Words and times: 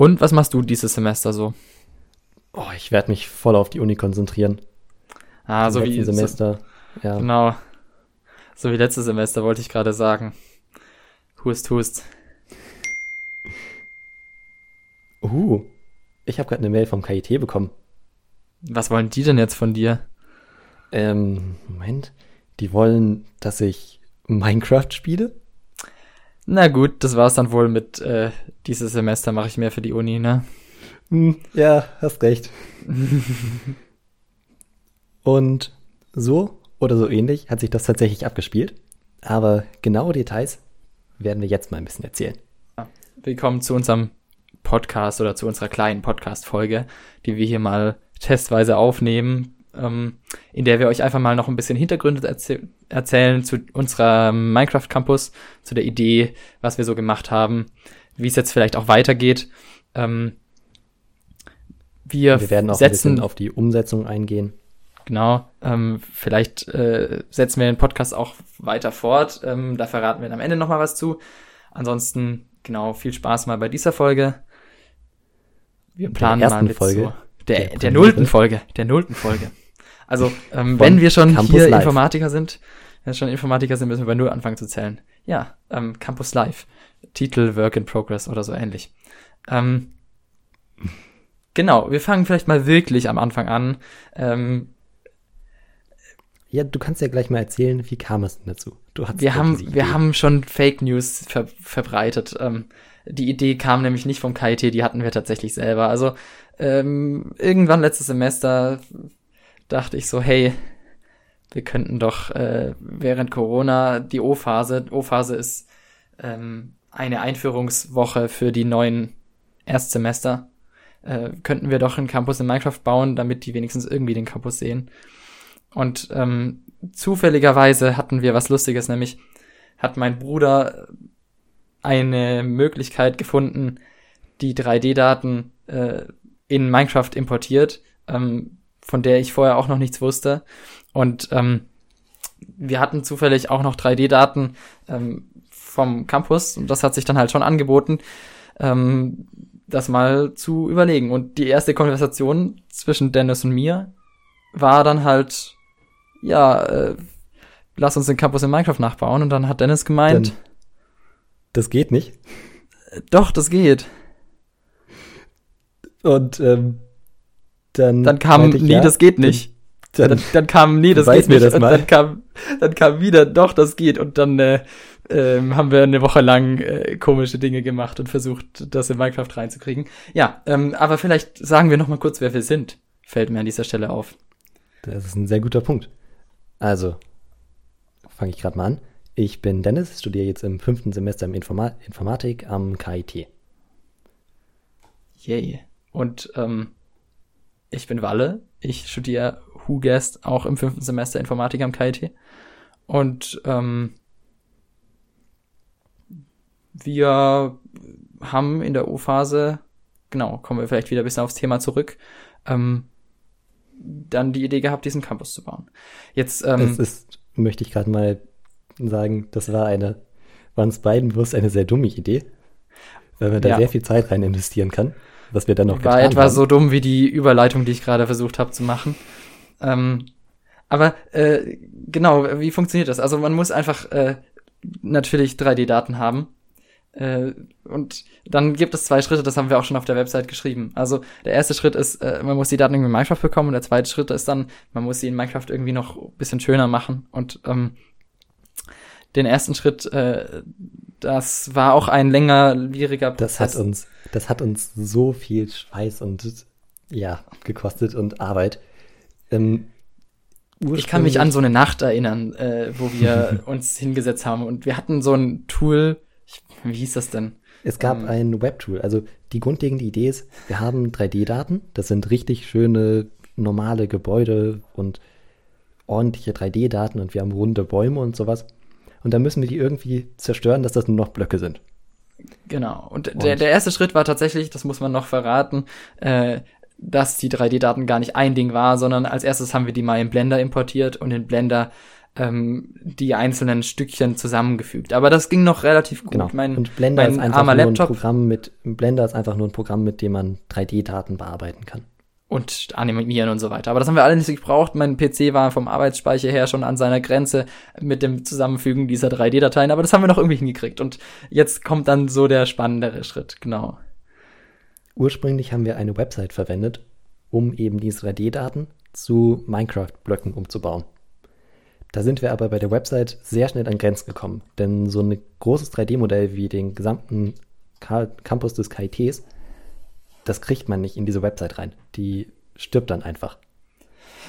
Und 0.00 0.22
was 0.22 0.32
machst 0.32 0.54
du 0.54 0.62
dieses 0.62 0.94
Semester 0.94 1.34
so? 1.34 1.52
Oh, 2.54 2.70
ich 2.74 2.90
werde 2.90 3.10
mich 3.10 3.28
voll 3.28 3.54
auf 3.54 3.68
die 3.68 3.80
Uni 3.80 3.96
konzentrieren. 3.96 4.58
Ah, 5.44 5.70
so 5.70 5.84
wie 5.84 6.02
Semester. 6.02 6.58
So, 6.94 7.00
ja. 7.06 7.18
Genau. 7.18 7.54
So 8.56 8.72
wie 8.72 8.78
letztes 8.78 9.04
Semester 9.04 9.44
wollte 9.44 9.60
ich 9.60 9.68
gerade 9.68 9.92
sagen. 9.92 10.32
Hust, 11.44 11.68
hust. 11.68 12.02
Uh, 15.20 15.66
ich 16.24 16.38
habe 16.38 16.48
gerade 16.48 16.60
eine 16.60 16.70
Mail 16.70 16.86
vom 16.86 17.02
KIT 17.02 17.38
bekommen. 17.38 17.68
Was 18.62 18.90
wollen 18.90 19.10
die 19.10 19.22
denn 19.22 19.36
jetzt 19.36 19.52
von 19.54 19.74
dir? 19.74 20.06
Ähm, 20.92 21.56
Moment. 21.68 22.14
Die 22.58 22.72
wollen, 22.72 23.26
dass 23.40 23.60
ich 23.60 24.00
Minecraft 24.26 24.88
spiele? 24.92 25.38
Na 26.52 26.66
gut, 26.66 27.04
das 27.04 27.14
war's 27.14 27.34
dann 27.34 27.52
wohl 27.52 27.68
mit 27.68 28.00
äh, 28.00 28.32
dieses 28.66 28.90
Semester 28.90 29.30
mache 29.30 29.46
ich 29.46 29.56
mehr 29.56 29.70
für 29.70 29.82
die 29.82 29.92
Uni, 29.92 30.18
ne? 30.18 30.44
Hm, 31.08 31.36
ja, 31.54 31.84
hast 32.00 32.24
recht. 32.24 32.50
Und 35.22 35.72
so 36.12 36.58
oder 36.80 36.96
so 36.96 37.08
ähnlich 37.08 37.50
hat 37.50 37.60
sich 37.60 37.70
das 37.70 37.84
tatsächlich 37.84 38.26
abgespielt. 38.26 38.74
Aber 39.20 39.62
genaue 39.80 40.12
Details 40.12 40.58
werden 41.20 41.40
wir 41.40 41.48
jetzt 41.48 41.70
mal 41.70 41.78
ein 41.78 41.84
bisschen 41.84 42.04
erzählen. 42.04 42.34
Willkommen 43.22 43.60
zu 43.60 43.76
unserem 43.76 44.10
Podcast 44.64 45.20
oder 45.20 45.36
zu 45.36 45.46
unserer 45.46 45.68
kleinen 45.68 46.02
Podcast-Folge, 46.02 46.88
die 47.26 47.36
wir 47.36 47.46
hier 47.46 47.60
mal 47.60 47.96
testweise 48.18 48.76
aufnehmen, 48.76 49.54
ähm, 49.72 50.16
in 50.52 50.64
der 50.64 50.80
wir 50.80 50.88
euch 50.88 51.04
einfach 51.04 51.20
mal 51.20 51.36
noch 51.36 51.46
ein 51.46 51.54
bisschen 51.54 51.76
Hintergründe 51.76 52.26
erzäh 52.26 52.58
erzählen 52.90 53.42
zu 53.42 53.58
unserer 53.72 54.32
Minecraft 54.32 54.88
Campus, 54.88 55.32
zu 55.62 55.74
der 55.74 55.84
Idee, 55.84 56.34
was 56.60 56.76
wir 56.76 56.84
so 56.84 56.94
gemacht 56.94 57.30
haben, 57.30 57.66
wie 58.16 58.28
es 58.28 58.36
jetzt 58.36 58.52
vielleicht 58.52 58.76
auch 58.76 58.88
weitergeht. 58.88 59.48
Ähm, 59.94 60.36
wir, 62.04 62.40
wir 62.40 62.50
werden 62.50 62.70
auch 62.70 62.74
setzen 62.74 63.20
auf 63.20 63.34
die 63.34 63.50
Umsetzung 63.50 64.06
eingehen. 64.06 64.52
Genau. 65.06 65.48
Ähm, 65.62 66.00
vielleicht 66.12 66.68
äh, 66.68 67.22
setzen 67.30 67.60
wir 67.60 67.66
den 67.66 67.78
Podcast 67.78 68.14
auch 68.14 68.34
weiter 68.58 68.92
fort. 68.92 69.40
Ähm, 69.44 69.76
da 69.76 69.86
verraten 69.86 70.22
wir 70.22 70.32
am 70.32 70.40
Ende 70.40 70.56
noch 70.56 70.68
mal 70.68 70.78
was 70.78 70.96
zu. 70.96 71.18
Ansonsten 71.70 72.48
genau 72.62 72.92
viel 72.92 73.12
Spaß 73.12 73.46
mal 73.46 73.58
bei 73.58 73.68
dieser 73.68 73.92
Folge. 73.92 74.34
Wir 75.94 76.12
planen 76.12 76.40
der 76.40 76.50
mal 76.50 76.62
mit 76.62 76.76
Folge. 76.76 77.02
So 77.02 77.12
der, 77.48 77.68
der, 77.68 77.78
der 77.78 77.90
nullten 77.90 78.26
Folge, 78.26 78.60
der 78.76 78.84
nullten 78.84 79.14
Folge. 79.14 79.50
Also, 80.10 80.32
ähm, 80.52 80.80
wenn 80.80 81.00
wir 81.00 81.08
schon 81.08 81.36
Campus 81.36 81.50
hier 81.52 81.68
Live. 81.68 81.82
Informatiker 81.82 82.30
sind, 82.30 82.58
wenn 83.04 83.12
wir 83.12 83.16
schon 83.16 83.28
Informatiker 83.28 83.76
sind, 83.76 83.86
müssen 83.86 84.00
wir 84.00 84.06
bei 84.06 84.16
Null 84.16 84.28
anfangen 84.28 84.56
zu 84.56 84.66
zählen. 84.66 85.00
Ja, 85.24 85.54
ähm, 85.70 86.00
Campus 86.00 86.34
Live. 86.34 86.66
Titel 87.14 87.54
Work 87.54 87.76
in 87.76 87.84
Progress 87.84 88.28
oder 88.28 88.42
so 88.42 88.52
ähnlich. 88.52 88.92
Ähm, 89.48 89.92
genau, 91.54 91.92
wir 91.92 92.00
fangen 92.00 92.26
vielleicht 92.26 92.48
mal 92.48 92.66
wirklich 92.66 93.08
am 93.08 93.18
Anfang 93.18 93.48
an. 93.48 93.76
Ähm, 94.16 94.74
ja, 96.48 96.64
du 96.64 96.80
kannst 96.80 97.00
ja 97.00 97.06
gleich 97.06 97.30
mal 97.30 97.38
erzählen, 97.38 97.88
wie 97.88 97.96
kam 97.96 98.24
es 98.24 98.38
denn 98.38 98.48
dazu? 98.48 98.76
Du 98.94 99.06
hast 99.06 99.20
wir 99.20 99.36
haben, 99.36 99.72
wir 99.72 99.92
haben 99.92 100.12
schon 100.12 100.42
Fake 100.42 100.82
News 100.82 101.24
ver 101.28 101.46
verbreitet. 101.62 102.34
Ähm, 102.40 102.64
die 103.06 103.30
Idee 103.30 103.54
kam 103.54 103.82
nämlich 103.82 104.06
nicht 104.06 104.18
vom 104.18 104.34
KIT, 104.34 104.74
die 104.74 104.82
hatten 104.82 105.04
wir 105.04 105.12
tatsächlich 105.12 105.54
selber. 105.54 105.88
Also 105.88 106.14
ähm, 106.58 107.30
irgendwann 107.38 107.80
letztes 107.80 108.08
Semester 108.08 108.80
dachte 109.72 109.96
ich 109.96 110.08
so, 110.08 110.20
hey, 110.20 110.52
wir 111.52 111.62
könnten 111.62 111.98
doch 111.98 112.30
äh, 112.30 112.74
während 112.78 113.30
Corona 113.30 114.00
die 114.00 114.20
O-Phase, 114.20 114.86
O-Phase 114.90 115.36
ist 115.36 115.68
ähm, 116.22 116.74
eine 116.90 117.20
Einführungswoche 117.20 118.28
für 118.28 118.52
die 118.52 118.64
neuen 118.64 119.14
Erstsemester, 119.66 120.48
äh, 121.02 121.30
könnten 121.42 121.70
wir 121.70 121.78
doch 121.78 121.98
einen 121.98 122.06
Campus 122.06 122.40
in 122.40 122.46
Minecraft 122.46 122.78
bauen, 122.84 123.16
damit 123.16 123.46
die 123.46 123.54
wenigstens 123.54 123.86
irgendwie 123.86 124.14
den 124.14 124.24
Campus 124.24 124.58
sehen. 124.58 124.90
Und 125.74 126.08
ähm, 126.12 126.64
zufälligerweise 126.92 127.96
hatten 127.96 128.22
wir 128.22 128.34
was 128.34 128.48
Lustiges, 128.48 128.88
nämlich 128.88 129.18
hat 129.78 129.96
mein 129.96 130.18
Bruder 130.18 130.88
eine 131.82 132.42
Möglichkeit 132.42 133.18
gefunden, 133.18 133.80
die 134.40 134.54
3D-Daten 134.54 135.52
äh, 135.66 136.02
in 136.48 136.70
Minecraft 136.70 137.10
importiert, 137.14 137.82
ähm, 138.06 138.58
von 138.82 139.02
der 139.02 139.20
ich 139.20 139.32
vorher 139.32 139.56
auch 139.56 139.68
noch 139.68 139.78
nichts 139.78 140.00
wusste. 140.00 140.42
Und 140.92 141.28
ähm, 141.32 141.66
wir 142.56 142.80
hatten 142.80 143.04
zufällig 143.04 143.50
auch 143.50 143.62
noch 143.62 143.76
3D-Daten 143.76 144.56
ähm, 144.88 145.30
vom 145.50 146.06
Campus 146.06 146.56
und 146.56 146.68
das 146.68 146.82
hat 146.82 146.94
sich 146.94 147.04
dann 147.04 147.18
halt 147.18 147.30
schon 147.30 147.42
angeboten, 147.42 147.98
ähm, 148.58 149.28
das 149.66 149.88
mal 149.88 150.34
zu 150.34 150.68
überlegen. 150.68 151.10
Und 151.10 151.38
die 151.38 151.46
erste 151.46 151.74
Konversation 151.74 152.60
zwischen 152.68 153.12
Dennis 153.12 153.44
und 153.44 153.52
mir 153.52 153.92
war 154.52 154.84
dann 154.84 155.04
halt, 155.04 155.54
ja, 156.22 156.62
äh, 156.62 156.96
lass 157.76 157.96
uns 157.96 158.06
den 158.06 158.16
Campus 158.16 158.42
in 158.42 158.50
Minecraft 158.50 158.78
nachbauen. 158.78 159.22
Und 159.22 159.30
dann 159.30 159.48
hat 159.48 159.60
Dennis 159.60 159.84
gemeint, 159.84 160.28
dann, 160.28 160.36
das 161.52 161.70
geht 161.70 161.90
nicht. 161.90 162.18
Doch, 163.10 163.30
das 163.30 163.50
geht. 163.50 163.86
Und 166.02 166.40
ähm, 166.40 166.80
dann, 167.72 168.02
dann 168.02 168.18
kam, 168.18 168.54
ich, 168.54 168.62
nee, 168.62 168.72
ja, 168.72 168.80
das 168.80 168.98
geht 168.98 169.18
nicht. 169.18 169.54
Dann, 169.92 170.10
dann, 170.10 170.22
dann 170.32 170.46
kam, 170.46 170.80
nee, 170.80 170.94
das 170.94 171.06
geht 171.06 171.28
nicht. 171.28 171.42
Das 171.42 171.52
dann 171.52 171.86
kam, 171.86 172.22
dann 172.60 172.74
kam 172.74 173.00
wieder, 173.00 173.26
doch, 173.26 173.52
das 173.52 173.76
geht. 173.76 173.98
Und 173.98 174.18
dann 174.18 174.38
äh, 174.38 174.60
äh, 175.08 175.40
haben 175.40 175.70
wir 175.70 175.82
eine 175.82 176.00
Woche 176.00 176.20
lang 176.20 176.58
äh, 176.58 176.96
komische 176.96 177.38
Dinge 177.38 177.62
gemacht 177.62 177.98
und 178.00 178.08
versucht, 178.08 178.74
das 178.74 178.90
in 178.90 178.98
Minecraft 178.98 179.36
reinzukriegen. 179.36 179.86
Ja, 180.14 180.42
ähm, 180.46 180.74
aber 180.74 180.98
vielleicht 180.98 181.38
sagen 181.38 181.70
wir 181.70 181.76
noch 181.76 181.88
mal 181.88 181.98
kurz, 181.98 182.20
wer 182.20 182.32
wir 182.34 182.42
sind. 182.42 182.78
Fällt 183.04 183.30
mir 183.30 183.40
an 183.40 183.46
dieser 183.46 183.64
Stelle 183.64 183.90
auf. 183.90 184.16
Das 184.82 185.04
ist 185.04 185.16
ein 185.16 185.26
sehr 185.26 185.40
guter 185.40 185.60
Punkt. 185.60 185.90
Also, 186.58 186.96
fange 188.08 188.30
ich 188.30 188.38
gerade 188.38 188.56
mal 188.56 188.66
an. 188.66 188.80
Ich 189.14 189.42
bin 189.42 189.62
Dennis, 189.62 189.98
studiere 189.98 190.26
jetzt 190.26 190.44
im 190.44 190.60
fünften 190.60 190.92
Semester 190.92 191.26
im 191.26 191.34
Informa 191.34 191.72
Informatik 191.84 192.48
am 192.48 192.78
KIT. 192.78 193.26
Yay. 195.22 195.60
Und 195.92 196.30
ähm, 196.36 196.68
ich 197.70 197.86
bin 197.86 198.02
Walle. 198.02 198.42
Ich 198.60 198.88
studiere 198.88 199.42
HuGuest 199.66 200.24
auch 200.24 200.46
im 200.46 200.56
fünften 200.56 200.82
Semester 200.82 201.20
Informatik 201.20 201.62
am 201.62 201.72
KIT. 201.72 202.10
Und 202.86 203.40
ähm, 203.44 203.94
wir 206.72 207.58
haben 208.20 208.62
in 208.62 208.74
der 208.74 208.88
O-Phase, 208.88 209.60
genau, 210.10 210.38
kommen 210.38 210.60
wir 210.60 210.68
vielleicht 210.68 210.90
wieder 210.90 211.02
ein 211.02 211.04
bisschen 211.04 211.22
aufs 211.22 211.34
Thema 211.34 211.60
zurück, 211.60 211.96
ähm, 212.46 212.84
dann 213.78 214.32
die 214.32 214.44
Idee 214.44 214.60
gehabt, 214.60 214.84
diesen 214.84 215.00
Campus 215.00 215.32
zu 215.32 215.44
bauen. 215.44 215.70
Jetzt, 216.14 216.44
ähm, 216.44 216.58
das 216.58 216.78
ist, 216.78 217.18
möchte 217.34 217.64
ich 217.64 217.70
gerade 217.70 217.88
mal 217.88 218.20
sagen, 218.78 219.28
das 219.30 219.52
war 219.52 219.66
eine, 219.66 220.02
war 220.54 220.64
uns 220.64 220.80
beiden 220.80 221.10
bewusst 221.10 221.34
eine 221.34 221.50
sehr 221.50 221.64
dumme 221.64 221.86
Idee, 221.86 222.24
weil 223.18 223.30
man 223.30 223.40
da 223.40 223.50
ja. 223.50 223.56
sehr 223.56 223.68
viel 223.68 223.82
Zeit 223.82 224.10
rein 224.10 224.22
investieren 224.22 224.70
kann 224.70 224.94
was 225.32 225.48
wir 225.48 225.54
dann 225.54 225.68
noch 225.68 225.84
War 225.84 226.02
etwa 226.02 226.22
haben. 226.22 226.30
so 226.30 226.46
dumm 226.46 226.70
wie 226.70 226.80
die 226.80 227.08
Überleitung, 227.08 227.64
die 227.64 227.72
ich 227.72 227.84
gerade 227.84 228.06
versucht 228.06 228.38
habe 228.38 228.50
zu 228.50 228.62
machen. 228.62 228.94
Ähm, 229.60 230.06
aber 230.68 230.94
äh, 231.12 231.56
genau, 231.86 232.40
wie 232.40 232.50
funktioniert 232.50 232.88
das? 232.88 233.00
Also 233.00 233.18
man 233.18 233.32
muss 233.32 233.50
einfach 233.50 233.90
äh, 233.90 234.16
natürlich 234.82 235.32
3D-Daten 235.32 235.98
haben. 235.98 236.28
Äh, 236.92 237.32
und 237.64 238.04
dann 238.24 238.54
gibt 238.54 238.74
es 238.74 238.84
zwei 238.84 239.00
Schritte, 239.02 239.22
das 239.22 239.36
haben 239.36 239.50
wir 239.50 239.58
auch 239.58 239.64
schon 239.64 239.76
auf 239.76 239.84
der 239.84 239.96
Website 239.96 240.28
geschrieben. 240.28 240.72
Also 240.74 241.02
der 241.24 241.34
erste 241.34 241.54
Schritt 241.54 241.76
ist, 241.76 241.96
äh, 241.96 242.22
man 242.22 242.36
muss 242.36 242.48
die 242.48 242.56
Daten 242.56 242.74
irgendwie 242.74 242.86
in 242.86 242.92
Minecraft 242.92 243.20
bekommen 243.20 243.48
und 243.48 243.52
der 243.52 243.62
zweite 243.62 243.88
Schritt 243.90 244.10
ist 244.10 244.26
dann, 244.28 244.46
man 244.72 244.84
muss 244.84 245.00
sie 245.00 245.08
in 245.08 245.14
Minecraft 245.14 245.46
irgendwie 245.48 245.72
noch 245.72 245.96
ein 245.96 246.12
bisschen 246.18 246.40
schöner 246.40 246.66
machen. 246.66 247.06
Und 247.10 247.40
ähm, 247.46 247.72
den 249.16 249.26
ersten 249.26 249.54
Schritt, 249.54 249.86
äh, 249.92 250.42
das 251.00 251.54
war 251.54 251.74
auch 251.74 251.88
ein 251.88 252.10
längerwieriger 252.10 253.10
Prozess. 253.10 253.36
Das 253.38 253.54
hat 253.54 253.64
uns, 253.64 253.86
das 254.12 254.28
hat 254.28 254.42
uns 254.42 254.72
so 254.74 255.12
viel 255.12 255.50
Schweiß 255.50 256.02
und 256.02 256.46
ja, 256.90 257.20
gekostet 257.44 257.94
und 257.94 258.20
Arbeit. 258.20 258.60
Ähm, 259.30 259.66
ich 260.60 260.86
kann 260.86 261.02
mich 261.02 261.18
an 261.20 261.32
so 261.32 261.38
eine 261.38 261.50
Nacht 261.50 261.80
erinnern, 261.80 262.34
äh, 262.34 262.72
wo 262.76 262.92
wir 262.92 263.40
uns 263.46 263.78
hingesetzt 263.78 264.26
haben 264.26 264.44
und 264.44 264.66
wir 264.66 264.76
hatten 264.76 265.00
so 265.00 265.14
ein 265.14 265.46
Tool, 265.46 265.96
ich, 266.26 266.42
wie 266.64 266.74
hieß 266.74 266.94
das 266.94 267.10
denn? 267.10 267.32
Es 267.62 267.78
gab 267.78 267.98
ähm, 267.98 268.08
ein 268.08 268.42
Webtool. 268.42 268.80
Also 268.80 269.02
die 269.32 269.40
grundlegende 269.40 269.84
Idee 269.84 270.08
ist, 270.08 270.28
wir 270.48 270.60
haben 270.60 270.90
3D-Daten, 270.90 271.62
das 271.74 271.88
sind 271.88 272.10
richtig 272.10 272.46
schöne 272.46 273.06
normale 273.36 273.88
Gebäude 273.88 274.60
und 274.74 275.00
ordentliche 275.86 276.32
3D-Daten 276.32 277.00
und 277.00 277.14
wir 277.14 277.22
haben 277.22 277.32
runde 277.32 277.64
Bäume 277.64 278.00
und 278.00 278.14
sowas 278.14 278.46
und 279.02 279.14
dann 279.14 279.22
müssen 279.22 279.42
wir 279.42 279.48
die 279.48 279.56
irgendwie 279.56 280.08
zerstören, 280.16 280.62
dass 280.62 280.72
das 280.72 280.88
nur 280.88 280.96
noch 280.96 281.08
Blöcke 281.08 281.38
sind. 281.38 281.60
Genau. 282.48 282.86
Und, 282.90 283.08
und 283.08 283.22
der, 283.22 283.36
der 283.36 283.50
erste 283.50 283.70
Schritt 283.70 283.94
war 283.94 284.04
tatsächlich, 284.04 284.50
das 284.50 284.64
muss 284.64 284.80
man 284.80 284.92
noch 284.92 285.06
verraten, 285.06 285.64
äh, 285.96 286.40
dass 286.78 287.18
die 287.18 287.30
3D-Daten 287.30 287.86
gar 287.86 287.98
nicht 287.98 288.16
ein 288.16 288.34
Ding 288.34 288.52
war, 288.52 288.78
sondern 288.78 289.06
als 289.06 289.24
erstes 289.24 289.54
haben 289.54 289.66
wir 289.66 289.72
die 289.72 289.82
mal 289.82 290.00
in 290.00 290.10
Blender 290.10 290.40
importiert 290.40 290.96
und 290.96 291.10
in 291.10 291.26
Blender 291.26 291.70
ähm, 292.16 292.74
die 292.82 293.14
einzelnen 293.14 293.62
Stückchen 293.62 294.16
zusammengefügt. 294.16 294.92
Aber 294.92 295.10
das 295.10 295.28
ging 295.28 295.44
noch 295.44 295.62
relativ 295.62 296.02
gut. 296.02 296.12
Genau. 296.12 296.30
Mein, 296.32 296.56
und 296.56 296.74
Blender 296.76 297.04
mein 297.04 297.12
ist 297.12 297.18
einfach 297.18 297.44
nur 297.44 297.54
Laptop 297.54 297.90
ein 297.90 297.94
Programm 297.94 298.28
mit 298.28 298.52
Blender 298.64 299.04
ist 299.04 299.14
einfach 299.14 299.36
nur 299.36 299.48
ein 299.48 299.52
Programm, 299.52 299.84
mit 299.84 300.02
dem 300.02 300.12
man 300.12 300.38
3D-Daten 300.50 301.16
bearbeiten 301.16 301.66
kann. 301.66 301.82
Und 302.30 302.68
animieren 302.74 303.28
und 303.28 303.40
so 303.40 303.50
weiter. 303.50 303.72
Aber 303.72 303.80
das 303.80 303.88
haben 303.88 303.96
wir 303.96 304.04
alle 304.04 304.16
nicht 304.16 304.28
gebraucht. 304.28 304.76
Mein 304.76 304.96
PC 304.96 305.34
war 305.34 305.50
vom 305.50 305.66
Arbeitsspeicher 305.66 306.30
her 306.30 306.46
schon 306.46 306.62
an 306.62 306.76
seiner 306.76 307.00
Grenze 307.00 307.44
mit 307.80 308.02
dem 308.02 308.24
Zusammenfügen 308.24 308.86
dieser 308.86 309.08
3D-Dateien, 309.08 309.72
aber 309.72 309.82
das 309.82 309.92
haben 309.92 310.02
wir 310.02 310.08
noch 310.08 310.16
irgendwie 310.16 310.36
hingekriegt. 310.36 310.80
Und 310.80 311.00
jetzt 311.28 311.64
kommt 311.64 311.88
dann 311.88 312.06
so 312.06 312.28
der 312.28 312.46
spannendere 312.46 313.02
Schritt, 313.02 313.40
genau. 313.40 313.78
Ursprünglich 314.94 315.52
haben 315.52 315.64
wir 315.64 315.76
eine 315.76 315.96
Website 315.96 316.32
verwendet, 316.32 316.86
um 317.30 317.52
eben 317.52 317.80
diese 317.80 318.06
3D-Daten 318.06 318.68
zu 318.92 319.42
Minecraft-Blöcken 319.48 320.32
umzubauen. 320.32 320.84
Da 321.90 322.04
sind 322.04 322.22
wir 322.22 322.30
aber 322.30 322.48
bei 322.48 322.60
der 322.60 322.70
Website 322.70 323.18
sehr 323.22 323.48
schnell 323.48 323.66
an 323.66 323.76
Grenzen 323.76 324.06
gekommen, 324.06 324.42
denn 324.58 324.88
so 324.88 325.00
ein 325.00 325.20
großes 325.40 325.72
3D-Modell 325.72 326.34
wie 326.34 326.48
den 326.48 326.76
gesamten 326.76 327.34
Campus 327.80 328.54
des 328.54 328.70
KITs, 328.70 329.24
das 330.24 330.40
kriegt 330.40 330.68
man 330.68 330.80
nicht 330.80 330.96
in 330.96 331.06
diese 331.06 331.22
Website 331.22 331.58
rein. 331.58 331.74
Die 331.96 332.32
stirbt 332.56 332.90
dann 332.90 333.02
einfach. 333.02 333.38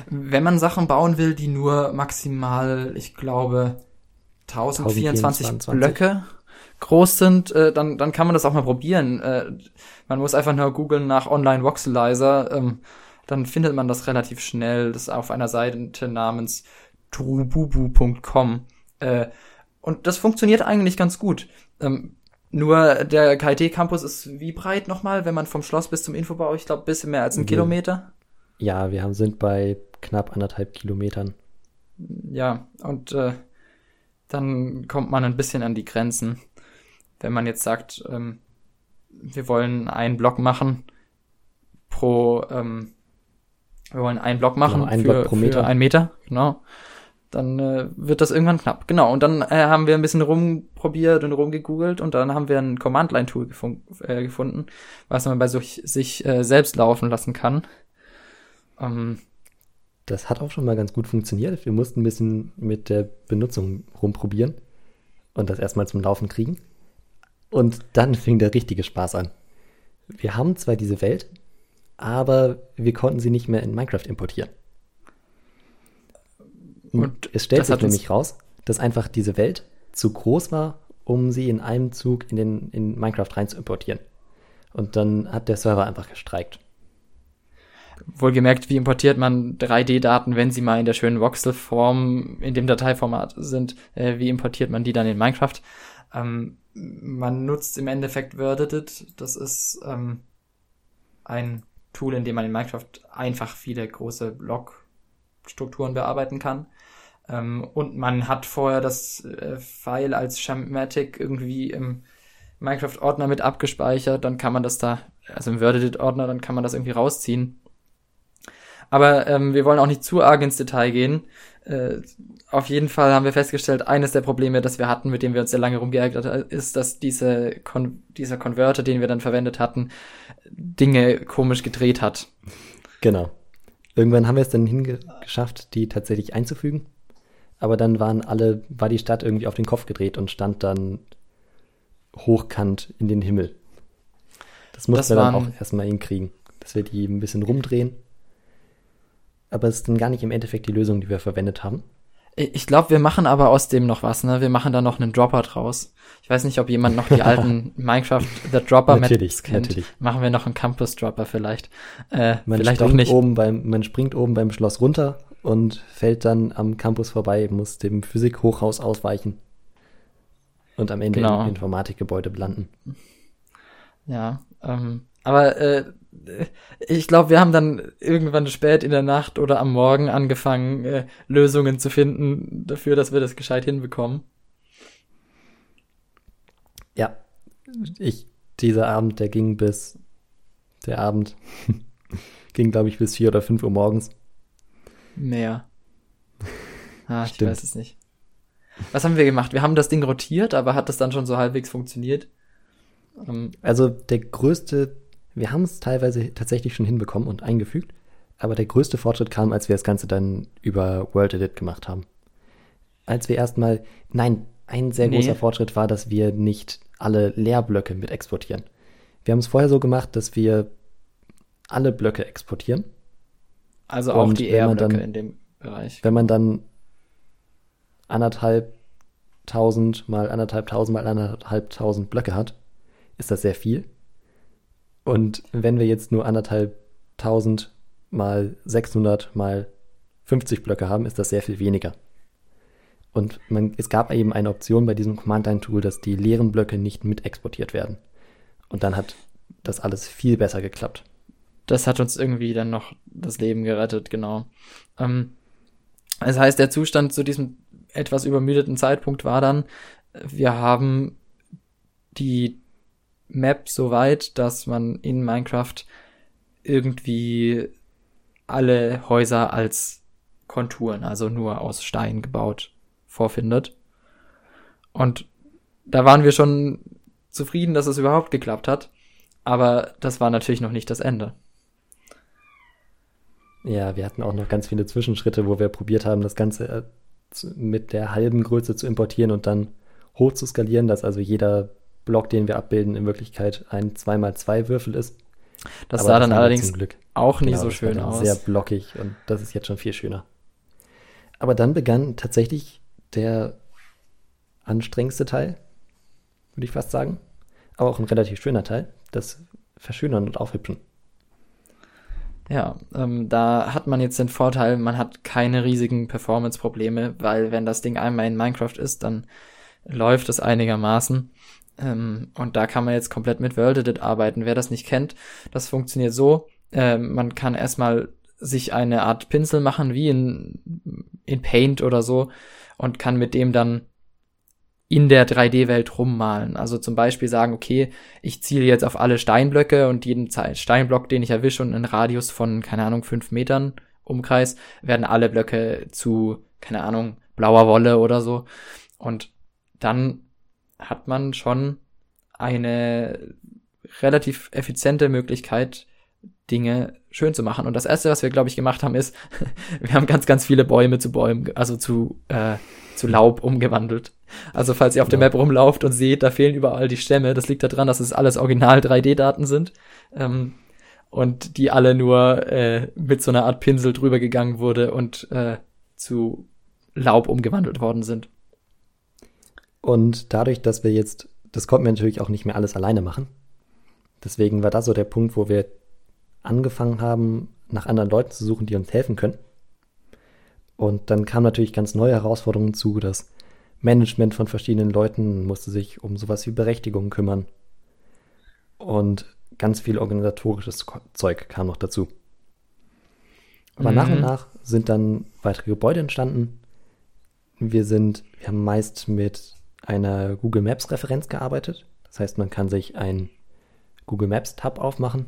Wenn 0.09 0.43
man 0.43 0.59
Sachen 0.59 0.87
bauen 0.87 1.17
will, 1.17 1.35
die 1.35 1.47
nur 1.47 1.93
maximal, 1.93 2.93
ich 2.95 3.15
glaube, 3.15 3.77
1024 4.47 5.47
1024 5.47 5.73
Blöcke 5.73 6.23
groß 6.79 7.17
sind, 7.17 7.51
äh, 7.51 7.71
dann, 7.71 7.97
dann 7.97 8.11
kann 8.11 8.27
man 8.27 8.33
das 8.33 8.45
auch 8.45 8.53
mal 8.53 8.63
probieren. 8.63 9.19
Äh, 9.21 9.51
man 10.07 10.19
muss 10.19 10.33
einfach 10.33 10.53
nur 10.53 10.73
googeln 10.73 11.07
nach 11.07 11.27
Online 11.27 11.63
Voxelizer, 11.63 12.51
ähm, 12.51 12.79
dann 13.27 13.45
findet 13.45 13.75
man 13.75 13.87
das 13.87 14.07
relativ 14.07 14.39
schnell. 14.39 14.91
Das 14.91 15.03
ist 15.03 15.09
auf 15.09 15.31
einer 15.31 15.47
Seite 15.47 16.07
namens 16.07 16.63
trububu.com. 17.11 18.65
Äh, 18.99 19.27
und 19.79 20.07
das 20.07 20.17
funktioniert 20.17 20.61
eigentlich 20.61 20.97
ganz 20.97 21.19
gut. 21.19 21.47
Ähm, 21.79 22.15
nur 22.51 23.05
der 23.05 23.37
KIT-Campus 23.37 24.03
ist 24.03 24.39
wie 24.39 24.51
breit 24.51 24.87
nochmal, 24.87 25.25
wenn 25.25 25.33
man 25.33 25.45
vom 25.45 25.63
Schloss 25.63 25.87
bis 25.89 26.03
zum 26.03 26.15
Infobau, 26.15 26.53
ich 26.55 26.65
glaube, 26.65 26.83
bisschen 26.83 27.11
mehr 27.11 27.23
als 27.23 27.35
ein 27.37 27.41
Wir- 27.41 27.45
Kilometer. 27.47 28.11
Ja, 28.57 28.91
wir 28.91 29.01
haben, 29.03 29.13
sind 29.13 29.39
bei 29.39 29.77
knapp 30.01 30.33
anderthalb 30.33 30.73
Kilometern. 30.73 31.33
Ja, 32.31 32.67
und 32.83 33.11
äh, 33.11 33.33
dann 34.27 34.87
kommt 34.87 35.09
man 35.11 35.23
ein 35.23 35.37
bisschen 35.37 35.63
an 35.63 35.75
die 35.75 35.85
Grenzen. 35.85 36.39
Wenn 37.19 37.33
man 37.33 37.45
jetzt 37.45 37.63
sagt, 37.63 38.03
ähm, 38.09 38.39
wir 39.09 39.47
wollen 39.47 39.87
einen 39.87 40.17
Block 40.17 40.39
machen 40.39 40.83
pro, 41.89 42.43
ähm, 42.49 42.93
wir 43.91 44.01
wollen 44.01 44.17
einen 44.17 44.39
Block 44.39 44.57
machen 44.57 44.81
Genau, 44.81 44.85
einen 44.91 45.01
für, 45.05 45.11
Block 45.11 45.25
pro 45.25 45.35
Meter. 45.35 45.59
für 45.61 45.65
einen 45.65 45.79
Meter, 45.79 46.11
genau. 46.27 46.61
Dann 47.31 47.59
äh, 47.59 47.87
wird 47.95 48.21
das 48.21 48.31
irgendwann 48.31 48.57
knapp. 48.59 48.87
Genau, 48.87 49.11
und 49.13 49.23
dann 49.23 49.41
äh, 49.41 49.47
haben 49.49 49.87
wir 49.87 49.95
ein 49.95 50.01
bisschen 50.01 50.21
rumprobiert 50.21 51.23
und 51.23 51.31
rumgegoogelt 51.31 52.01
und 52.01 52.13
dann 52.13 52.33
haben 52.33 52.49
wir 52.49 52.59
ein 52.59 52.77
Command-Line-Tool 52.77 53.49
äh, 54.01 54.23
gefunden, 54.23 54.65
was 55.07 55.25
man 55.25 55.39
bei 55.39 55.47
sich, 55.47 55.81
sich 55.85 56.25
äh, 56.25 56.43
selbst 56.43 56.75
laufen 56.75 57.09
lassen 57.09 57.33
kann. 57.33 57.63
Ähm, 58.79 59.19
Das 60.07 60.29
hat 60.29 60.41
auch 60.41 60.51
schon 60.51 60.65
mal 60.65 60.75
ganz 60.75 60.93
gut 60.93 61.07
funktioniert. 61.07 61.65
Wir 61.65 61.71
mussten 61.71 62.01
ein 62.01 62.03
bisschen 62.03 62.51
mit 62.57 62.89
der 62.89 63.07
Benutzung 63.27 63.85
rumprobieren 64.01 64.55
und 65.33 65.49
das 65.49 65.59
erstmal 65.59 65.87
zum 65.87 66.01
Laufen 66.01 66.27
kriegen. 66.27 66.57
Und 67.49 67.79
dann 67.93 68.15
fing 68.15 68.39
der 68.39 68.53
richtige 68.53 68.83
Spaß 68.83 69.15
an. 69.15 69.29
Wir 70.07 70.35
haben 70.35 70.55
zwar 70.57 70.75
diese 70.75 71.01
Welt, 71.01 71.29
aber 71.97 72.57
wir 72.75 72.93
konnten 72.93 73.19
sie 73.19 73.29
nicht 73.29 73.47
mehr 73.47 73.63
in 73.63 73.75
Minecraft 73.75 74.05
importieren. 74.07 74.49
Und 76.93 77.29
es 77.33 77.45
stellt 77.45 77.65
sich 77.65 77.81
nämlich 77.81 78.09
raus, 78.09 78.37
dass 78.65 78.79
einfach 78.79 79.07
diese 79.07 79.37
Welt 79.37 79.63
zu 79.91 80.11
groß 80.11 80.51
war, 80.51 80.79
um 81.03 81.31
sie 81.31 81.49
in 81.49 81.59
einem 81.59 81.91
Zug 81.91 82.31
in, 82.31 82.37
den, 82.37 82.69
in 82.71 82.99
Minecraft 82.99 83.29
rein 83.35 83.47
zu 83.47 83.57
importieren. 83.57 83.99
Und 84.73 84.95
dann 84.95 85.31
hat 85.31 85.49
der 85.49 85.57
Server 85.57 85.85
einfach 85.85 86.09
gestreikt. 86.09 86.59
Wohlgemerkt, 88.05 88.69
wie 88.69 88.77
importiert 88.77 89.17
man 89.17 89.57
3D-Daten, 89.57 90.35
wenn 90.35 90.51
sie 90.51 90.61
mal 90.61 90.79
in 90.79 90.85
der 90.85 90.93
schönen 90.93 91.19
Voxel-Form, 91.19 92.39
in 92.41 92.53
dem 92.53 92.67
Dateiformat 92.67 93.35
sind, 93.37 93.75
äh, 93.95 94.17
wie 94.17 94.29
importiert 94.29 94.69
man 94.69 94.83
die 94.83 94.93
dann 94.93 95.07
in 95.07 95.17
Minecraft? 95.17 95.53
Ähm, 96.13 96.57
man 96.73 97.45
nutzt 97.45 97.77
im 97.77 97.87
Endeffekt 97.87 98.37
Wordedit, 98.37 99.07
das 99.17 99.35
ist 99.35 99.79
ähm, 99.85 100.21
ein 101.23 101.63
Tool, 101.93 102.13
in 102.13 102.23
dem 102.23 102.35
man 102.35 102.45
in 102.45 102.51
Minecraft 102.51 102.85
einfach 103.11 103.55
viele 103.55 103.87
große 103.87 104.31
Blockstrukturen 104.31 105.93
bearbeiten 105.93 106.39
kann. 106.39 106.65
Ähm, 107.31 107.67
und 107.73 107.95
man 107.97 108.27
hat 108.27 108.45
vorher 108.45 108.81
das 108.81 109.23
äh, 109.25 109.57
File 109.57 110.13
als 110.13 110.39
Schematic 110.39 111.19
irgendwie 111.19 111.71
im 111.71 112.03
Minecraft-Ordner 112.59 113.27
mit 113.27 113.41
abgespeichert, 113.41 114.23
dann 114.23 114.37
kann 114.37 114.53
man 114.53 114.63
das 114.63 114.77
da, 114.77 114.99
also 115.33 115.51
im 115.51 115.61
Wordedit-Ordner, 115.61 116.27
dann 116.27 116.41
kann 116.41 116.55
man 116.55 116.63
das 116.63 116.73
irgendwie 116.73 116.91
rausziehen. 116.91 117.61
Aber 118.91 119.25
ähm, 119.27 119.53
wir 119.53 119.65
wollen 119.65 119.79
auch 119.79 119.87
nicht 119.87 120.03
zu 120.03 120.21
arg 120.21 120.41
ins 120.41 120.57
Detail 120.57 120.91
gehen. 120.91 121.23
Äh, 121.63 122.01
auf 122.51 122.67
jeden 122.67 122.89
Fall 122.89 123.13
haben 123.13 123.23
wir 123.23 123.31
festgestellt, 123.31 123.87
eines 123.87 124.11
der 124.11 124.21
Probleme, 124.21 124.61
das 124.61 124.79
wir 124.79 124.89
hatten, 124.89 125.09
mit 125.09 125.23
dem 125.23 125.33
wir 125.33 125.41
uns 125.41 125.51
sehr 125.51 125.59
lange 125.59 125.77
rumgeärgert 125.77 126.25
haben, 126.25 126.45
ist, 126.49 126.75
dass 126.75 126.99
diese 126.99 127.51
Kon 127.63 128.03
dieser 128.09 128.37
Converter, 128.37 128.83
den 128.83 128.99
wir 128.99 129.07
dann 129.07 129.21
verwendet 129.21 129.59
hatten, 129.59 129.89
Dinge 130.49 131.21
komisch 131.21 131.63
gedreht 131.63 132.01
hat. 132.01 132.27
Genau. 132.99 133.31
Irgendwann 133.95 134.27
haben 134.27 134.35
wir 134.35 134.41
es 134.41 134.49
dann 134.49 134.65
hingeschafft, 134.65 135.73
die 135.73 135.87
tatsächlich 135.87 136.33
einzufügen. 136.33 136.87
Aber 137.61 137.77
dann 137.77 137.99
waren 137.99 138.21
alle, 138.25 138.63
war 138.69 138.89
die 138.89 138.97
Stadt 138.97 139.21
irgendwie 139.23 139.45
auf 139.47 139.53
den 139.53 139.65
Kopf 139.67 139.85
gedreht 139.85 140.17
und 140.17 140.31
stand 140.31 140.63
dann 140.63 140.97
hochkant 142.17 142.93
in 142.97 143.07
den 143.07 143.21
Himmel. 143.21 143.55
Das 144.73 144.87
mussten 144.87 144.97
Das 145.01 145.09
wir 145.11 145.15
dann 145.17 145.35
auch 145.35 145.45
erstmal 145.59 145.85
hinkriegen, 145.85 146.31
dass 146.59 146.73
wir 146.73 146.81
die 146.83 147.05
ein 147.05 147.19
bisschen 147.19 147.43
rumdrehen. 147.43 147.93
Aber 149.51 149.67
es 149.67 149.75
ist 149.75 149.87
dann 149.87 149.99
gar 149.99 150.09
nicht 150.09 150.23
im 150.23 150.31
Endeffekt 150.31 150.67
die 150.67 150.71
Lösung, 150.71 151.01
die 151.01 151.09
wir 151.09 151.19
verwendet 151.19 151.63
haben. 151.63 151.83
Ich 152.35 152.65
glaube, 152.65 152.89
wir 152.89 152.99
machen 152.99 153.27
aber 153.27 153.49
aus 153.49 153.67
dem 153.67 153.85
noch 153.85 154.01
was, 154.01 154.23
ne? 154.23 154.41
Wir 154.41 154.49
machen 154.49 154.73
da 154.73 154.81
noch 154.81 154.99
einen 154.99 155.11
Dropper 155.11 155.43
draus. 155.43 155.93
Ich 156.23 156.29
weiß 156.29 156.45
nicht, 156.45 156.59
ob 156.59 156.69
jemand 156.69 156.95
noch 156.95 157.09
die 157.09 157.21
alten 157.21 157.73
Minecraft 157.75 158.23
The 158.51 158.59
Dropper 158.65 158.97
Natürlich, 158.97 159.33
Maps 159.33 159.43
kennt. 159.43 159.67
natürlich. 159.67 159.85
Machen 159.99 160.21
wir 160.23 160.31
noch 160.31 160.45
einen 160.45 160.55
Campus 160.55 160.95
Dropper 160.95 161.25
vielleicht. 161.27 161.69
Äh, 162.09 162.37
Man 162.45 162.59
vielleicht 162.59 162.81
auch 162.81 162.91
nicht. 162.91 163.11
Oben 163.11 163.35
beim, 163.35 163.69
man 163.69 163.83
springt 163.83 164.15
oben 164.15 164.33
beim 164.33 164.49
Schloss 164.51 164.81
runter 164.81 165.19
und 165.43 165.75
fällt 165.75 166.25
dann 166.25 166.51
am 166.51 166.77
Campus 166.77 167.09
vorbei, 167.11 167.47
muss 167.51 167.77
dem 167.77 168.03
Physikhochhaus 168.03 168.79
ausweichen 168.79 169.37
und 170.77 170.91
am 170.91 171.01
Ende 171.01 171.19
Genau. 171.19 171.41
im 171.43 171.49
Informatikgebäude 171.49 172.29
landen. 172.29 172.69
Ja, 174.05 174.41
ähm, 174.63 175.05
aber 175.23 175.57
äh, 175.57 175.85
ich 176.79 177.07
glaube, 177.07 177.29
wir 177.29 177.39
haben 177.39 177.51
dann 177.51 177.91
irgendwann 177.99 178.47
spät 178.47 178.83
in 178.83 178.91
der 178.91 179.01
Nacht 179.03 179.39
oder 179.39 179.59
am 179.59 179.71
Morgen 179.71 180.09
angefangen, 180.09 180.85
äh, 180.85 181.07
Lösungen 181.27 181.79
zu 181.79 181.89
finden 181.89 182.65
dafür, 182.67 182.95
dass 182.95 183.11
wir 183.11 183.19
das 183.19 183.35
gescheit 183.35 183.65
hinbekommen. 183.65 184.23
Ja, 186.95 187.15
ich, 187.99 188.27
dieser 188.59 188.87
Abend, 188.87 189.19
der 189.19 189.29
ging 189.29 189.57
bis, 189.57 189.97
der 190.85 190.99
Abend 190.99 191.35
ging, 192.53 192.71
glaube 192.71 192.89
ich, 192.89 192.97
bis 192.97 193.15
vier 193.15 193.29
oder 193.29 193.41
fünf 193.41 193.63
Uhr 193.63 193.71
morgens. 193.71 194.09
Mehr. 195.15 195.67
Ah, 197.07 197.25
ich 197.25 197.39
weiß 197.41 197.63
es 197.63 197.75
nicht. 197.75 197.97
Was 198.91 199.03
haben 199.03 199.17
wir 199.17 199.25
gemacht? 199.25 199.53
Wir 199.53 199.61
haben 199.61 199.75
das 199.75 199.89
Ding 199.89 200.01
rotiert, 200.03 200.53
aber 200.53 200.73
hat 200.75 200.89
das 200.89 200.97
dann 200.97 201.11
schon 201.11 201.25
so 201.25 201.37
halbwegs 201.37 201.69
funktioniert? 201.69 202.27
Ähm, 203.27 203.51
Also 203.61 203.89
der 203.89 204.19
größte, 204.19 204.95
wir 205.35 205.51
haben 205.51 205.63
es 205.63 205.79
teilweise 205.79 206.33
tatsächlich 206.33 206.73
schon 206.75 206.85
hinbekommen 206.85 207.27
und 207.27 207.43
eingefügt, 207.43 207.93
aber 208.37 208.55
der 208.55 208.65
größte 208.65 208.97
Fortschritt 208.97 209.29
kam, 209.29 209.51
als 209.51 209.69
wir 209.69 209.75
das 209.75 209.83
Ganze 209.83 210.07
dann 210.07 210.47
über 210.61 211.13
World 211.13 211.33
Edit 211.33 211.55
gemacht 211.55 211.87
haben. 211.87 212.05
Als 213.05 213.29
wir 213.29 213.35
erstmal, 213.35 213.83
nein, 214.11 214.45
ein 214.67 214.91
sehr 214.91 215.09
Nee. 215.09 215.17
großer 215.17 215.35
Fortschritt 215.35 215.75
war, 215.75 215.87
dass 215.87 216.09
wir 216.09 216.31
nicht 216.31 216.79
alle 216.97 217.29
Leerblöcke 217.35 217.93
mit 217.93 218.09
exportieren. 218.09 218.63
Wir 219.25 219.33
haben 219.33 219.39
es 219.39 219.47
vorher 219.47 219.69
so 219.69 219.79
gemacht, 219.79 220.15
dass 220.15 220.35
wir 220.35 220.71
alle 221.67 221.91
Blöcke 221.91 222.25
exportieren. 222.25 222.85
Also 223.91 224.13
auch 224.13 224.23
Und 224.27 224.39
die 224.39 224.51
wenn 224.51 224.65
man 224.65 224.77
R-Blöcke 224.77 224.93
dann- 224.97 225.05
in 225.05 225.13
dem 225.13 225.37
Bereich. 225.59 226.03
Wenn 226.03 226.13
man 226.13 226.27
dann 226.27 226.63
anderthalb 228.07 228.73
tausend 229.45 230.07
mal 230.09 230.29
anderthalb 230.29 230.67
tausend 230.67 230.93
mal 230.93 231.07
anderthalb 231.07 231.69
tausend 231.69 232.09
Blöcke 232.09 232.33
hat, 232.35 232.55
ist 233.17 233.31
das 233.31 233.41
sehr 233.41 233.55
viel. 233.55 233.85
Und 235.03 235.43
wenn 235.51 235.79
wir 235.79 235.87
jetzt 235.87 236.11
nur 236.11 236.25
anderthalb 236.25 236.75
tausend 237.17 237.73
mal 238.09 238.55
600 238.65 239.35
mal 239.35 239.67
50 240.25 240.63
Blöcke 240.63 240.89
haben, 240.89 241.05
ist 241.05 241.17
das 241.19 241.29
sehr 241.29 241.41
viel 241.41 241.59
weniger. 241.59 241.93
Und 243.13 243.39
man, 243.49 243.73
es 243.77 243.89
gab 243.89 244.11
eben 244.13 244.31
eine 244.31 244.49
Option 244.49 244.85
bei 244.85 244.93
diesem 244.93 245.15
Command-Line-Tool, 245.17 245.81
dass 245.81 245.99
die 245.99 246.15
leeren 246.15 246.51
Blöcke 246.51 246.77
nicht 246.77 247.03
mit 247.03 247.25
exportiert 247.25 247.73
werden. 247.73 247.97
Und 248.69 248.83
dann 248.83 248.95
hat 248.95 249.15
das 249.63 249.79
alles 249.81 250.07
viel 250.07 250.37
besser 250.37 250.61
geklappt. 250.61 251.03
Das 251.71 251.87
hat 251.87 252.01
uns 252.01 252.17
irgendwie 252.17 252.53
dann 252.53 252.69
noch 252.69 252.91
das 253.05 253.39
Leben 253.39 253.63
gerettet, 253.63 254.09
genau. 254.09 254.45
Ähm, 254.99 255.37
das 256.19 256.37
heißt, 256.37 256.59
der 256.59 256.69
Zustand 256.69 257.13
zu 257.13 257.23
diesem 257.23 257.59
etwas 257.93 258.25
übermüdeten 258.25 258.75
Zeitpunkt 258.75 259.23
war 259.23 259.39
dann, 259.39 259.63
wir 260.13 260.51
haben 260.55 261.15
die 262.11 262.59
Map 263.29 263.69
so 263.69 263.89
weit, 263.89 264.37
dass 264.37 264.67
man 264.67 264.95
in 264.95 265.23
Minecraft 265.23 265.75
irgendwie 266.63 267.69
alle 268.47 269.07
Häuser 269.07 269.53
als 269.53 270.03
Konturen, 270.47 271.05
also 271.05 271.29
nur 271.29 271.61
aus 271.61 271.85
Stein 271.85 272.21
gebaut, 272.21 272.73
vorfindet. 273.07 273.77
Und 274.91 275.25
da 275.85 276.03
waren 276.03 276.25
wir 276.25 276.33
schon 276.33 276.81
zufrieden, 277.29 277.73
dass 277.73 277.87
es 277.87 277.97
überhaupt 277.97 278.29
geklappt 278.29 278.67
hat. 278.67 278.91
Aber 279.45 279.95
das 280.01 280.19
war 280.19 280.29
natürlich 280.31 280.59
noch 280.59 280.73
nicht 280.73 280.89
das 280.89 280.99
Ende. 280.99 281.33
Ja, 283.63 283.95
wir 283.95 284.05
hatten 284.05 284.23
auch 284.23 284.33
noch 284.33 284.49
ganz 284.49 284.67
viele 284.67 284.85
Zwischenschritte, 284.85 285.45
wo 285.45 285.59
wir 285.59 285.69
probiert 285.69 286.05
haben, 286.05 286.21
das 286.21 286.35
Ganze 286.35 286.67
äh, 286.67 286.83
mit 287.55 287.93
der 287.93 288.13
halben 288.13 288.43
Größe 288.43 288.75
zu 288.75 288.87
importieren 288.87 289.31
und 289.31 289.45
dann 289.47 289.67
hoch 290.15 290.33
zu 290.33 290.45
skalieren, 290.45 290.87
dass 290.87 291.03
also 291.03 291.19
jeder 291.19 291.69
Block, 292.05 292.29
den 292.29 292.47
wir 292.47 292.57
abbilden, 292.57 292.95
in 292.95 293.05
Wirklichkeit 293.05 293.65
ein 293.69 293.93
2x2 293.93 294.67
Würfel 294.67 294.95
ist. 294.95 295.15
Das 295.89 296.01
Aber 296.01 296.07
sah 296.07 296.19
das 296.19 296.29
dann 296.29 296.37
allerdings 296.37 296.73
auch 297.13 297.41
nicht 297.41 297.51
genau, 297.51 297.63
so 297.63 297.69
schön 297.69 297.99
aus. 297.99 298.19
Sehr 298.19 298.35
blockig 298.35 298.95
und 298.99 299.15
das 299.27 299.41
ist 299.41 299.53
jetzt 299.53 299.67
schon 299.67 299.77
viel 299.77 299.93
schöner. 299.93 300.25
Aber 301.39 301.55
dann 301.55 301.73
begann 301.73 302.15
tatsächlich 302.15 302.81
der 303.13 303.59
anstrengendste 304.63 305.25
Teil, 305.25 305.57
würde 306.55 306.65
ich 306.65 306.71
fast 306.71 306.91
sagen. 306.91 307.19
Aber 307.77 307.89
auch 307.89 307.99
ein 307.99 308.05
relativ 308.05 308.41
schöner 308.41 308.63
Teil, 308.63 308.93
das 309.11 309.43
Verschönern 309.77 310.25
und 310.25 310.37
Aufhübschen. 310.37 310.77
Ja, 312.49 312.77
ähm, 312.93 313.29
da 313.29 313.73
hat 313.73 313.87
man 313.87 314.01
jetzt 314.01 314.19
den 314.19 314.27
Vorteil, 314.27 314.77
man 314.77 314.97
hat 314.97 315.23
keine 315.23 315.63
riesigen 315.63 316.07
Performance-Probleme, 316.07 317.15
weil 317.19 317.51
wenn 317.51 317.65
das 317.65 317.81
Ding 317.81 317.97
einmal 317.97 318.27
in 318.27 318.35
Minecraft 318.35 318.77
ist, 318.77 319.03
dann 319.03 319.27
läuft 319.85 320.27
es 320.29 320.39
einigermaßen. 320.39 321.31
Ähm, 321.77 322.31
und 322.35 322.55
da 322.55 322.67
kann 322.67 322.83
man 322.83 322.93
jetzt 322.93 323.09
komplett 323.09 323.39
mit 323.39 323.57
World 323.57 323.77
Edit 323.79 324.01
arbeiten. 324.01 324.45
Wer 324.45 324.55
das 324.55 324.69
nicht 324.69 324.85
kennt, 324.85 325.15
das 325.51 325.69
funktioniert 325.69 326.13
so. 326.13 326.47
Äh, 326.71 326.97
man 326.97 327.35
kann 327.35 327.55
erstmal 327.55 328.09
sich 328.37 328.73
eine 328.73 329.03
Art 329.03 329.29
Pinsel 329.29 329.61
machen, 329.61 329.93
wie 329.93 330.09
in, 330.09 330.59
in 331.25 331.41
Paint 331.41 331.81
oder 331.81 332.01
so, 332.01 332.31
und 332.77 332.99
kann 332.99 333.15
mit 333.15 333.33
dem 333.33 333.51
dann 333.51 333.81
in 334.91 335.07
der 335.07 335.25
3D-Welt 335.25 335.97
rummalen. 335.97 336.57
Also 336.57 336.77
zum 336.77 336.95
Beispiel 336.95 337.29
sagen, 337.29 337.53
okay, 337.53 337.91
ich 338.21 338.43
ziele 338.43 338.65
jetzt 338.65 338.83
auf 338.83 338.99
alle 338.99 339.17
Steinblöcke 339.17 339.87
und 339.87 340.05
jeden 340.05 340.29
Steinblock, 340.29 341.07
den 341.07 341.23
ich 341.23 341.29
erwische 341.29 341.63
und 341.63 341.73
einen 341.73 341.85
Radius 341.85 342.29
von, 342.29 342.61
keine 342.61 342.83
Ahnung, 342.83 343.05
fünf 343.05 343.31
Metern 343.31 343.71
Umkreis, 344.03 344.57
werden 344.81 345.05
alle 345.05 345.29
Blöcke 345.29 345.87
zu, 345.91 346.43
keine 346.59 346.83
Ahnung, 346.83 347.15
blauer 347.37 347.67
Wolle 347.67 347.99
oder 347.99 348.19
so. 348.19 348.43
Und 348.97 349.31
dann 349.79 350.25
hat 350.77 351.07
man 351.07 351.33
schon 351.33 351.77
eine 352.33 353.33
relativ 354.01 354.49
effiziente 354.51 355.07
Möglichkeit, 355.07 355.87
Dinge 356.49 356.95
schön 357.11 357.33
zu 357.33 357.43
machen. 357.43 357.65
Und 357.65 357.77
das 357.77 357.85
erste, 357.85 358.09
was 358.09 358.23
wir, 358.23 358.29
glaube 358.29 358.49
ich, 358.49 358.57
gemacht 358.57 358.83
haben, 358.83 358.95
ist, 358.95 359.15
wir 359.79 359.93
haben 359.93 360.05
ganz, 360.05 360.25
ganz 360.25 360.45
viele 360.45 360.65
Bäume 360.65 360.99
zu 360.99 361.13
Bäumen, 361.13 361.55
also 361.55 361.77
zu, 361.77 362.21
äh, 362.27 362.57
zu 362.97 363.07
Laub 363.07 363.41
umgewandelt. 363.41 364.11
Also 364.53 364.73
falls 364.73 364.95
ihr 364.95 365.01
auf 365.01 365.07
ja. 365.07 365.11
der 365.11 365.19
Map 365.19 365.33
rumlauft 365.33 365.83
und 365.83 365.91
seht, 365.91 366.23
da 366.23 366.31
fehlen 366.31 366.55
überall 366.55 366.87
die 366.87 366.97
Stämme, 366.97 367.33
das 367.33 367.47
liegt 367.47 367.63
daran, 367.63 367.87
dass 367.87 367.99
es 367.99 368.13
alles 368.13 368.37
original 368.37 368.79
3D-Daten 368.79 369.45
sind. 369.45 369.73
Ähm, 370.15 370.53
und 371.09 371.57
die 371.57 371.71
alle 371.71 371.93
nur 371.93 372.47
äh, 372.47 372.87
mit 372.95 373.21
so 373.21 373.31
einer 373.31 373.45
Art 373.45 373.59
Pinsel 373.59 373.91
drüber 373.93 374.19
gegangen 374.19 374.59
wurde 374.59 374.93
und 374.93 375.29
äh, 375.31 375.57
zu 375.95 376.47
Laub 376.95 377.27
umgewandelt 377.27 377.81
worden 377.81 378.01
sind. 378.01 378.29
Und 379.81 380.33
dadurch, 380.33 380.61
dass 380.61 380.83
wir 380.83 380.91
jetzt, 380.91 381.27
das 381.51 381.67
konnten 381.67 381.85
wir 381.85 381.91
natürlich 381.91 382.21
auch 382.21 382.29
nicht 382.29 382.45
mehr 382.45 382.55
alles 382.55 382.75
alleine 382.75 383.01
machen. 383.01 383.27
Deswegen 384.23 384.63
war 384.63 384.69
das 384.69 384.85
so 384.85 384.93
der 384.93 385.03
Punkt, 385.03 385.35
wo 385.35 385.49
wir 385.49 385.65
angefangen 386.43 387.01
haben, 387.01 387.49
nach 387.69 387.87
anderen 387.87 388.09
Leuten 388.09 388.31
zu 388.31 388.45
suchen, 388.45 388.65
die 388.65 388.75
uns 388.75 388.93
helfen 388.93 389.15
können. 389.15 389.37
Und 390.77 391.09
dann 391.09 391.25
kamen 391.25 391.43
natürlich 391.43 391.73
ganz 391.73 391.93
neue 391.93 392.13
Herausforderungen 392.13 392.73
zu. 392.73 392.99
Das 392.99 393.29
Management 393.81 394.33
von 394.33 394.47
verschiedenen 394.47 394.91
Leuten 394.91 395.45
musste 395.45 395.71
sich 395.71 396.03
um 396.03 396.17
sowas 396.17 396.45
wie 396.45 396.51
Berechtigungen 396.51 397.09
kümmern. 397.09 397.45
Und 398.77 399.25
ganz 399.57 399.79
viel 399.79 399.97
organisatorisches 399.97 400.85
Zeug 401.13 401.49
kam 401.49 401.67
noch 401.67 401.77
dazu. 401.77 402.07
Aber 403.75 403.91
mhm. 403.91 403.95
nach 403.95 404.07
und 404.07 404.15
mhm. 404.15 404.21
nach 404.21 404.47
sind 404.63 404.89
dann 404.89 405.25
weitere 405.41 405.71
Gebäude 405.71 405.99
entstanden. 405.99 406.59
Wir 407.59 407.85
sind, 407.85 408.23
wir 408.37 408.47
haben 408.47 408.63
meist 408.63 409.07
mit 409.07 409.55
einer 409.83 410.35
Google 410.35 410.61
Maps 410.61 410.91
Referenz 410.91 411.27
gearbeitet. 411.27 411.85
Das 412.03 412.19
heißt, 412.19 412.37
man 412.37 412.49
kann 412.49 412.69
sich 412.69 412.95
ein 412.95 413.29
Google 414.05 414.27
Maps 414.27 414.55
Tab 414.55 414.79
aufmachen 414.79 415.27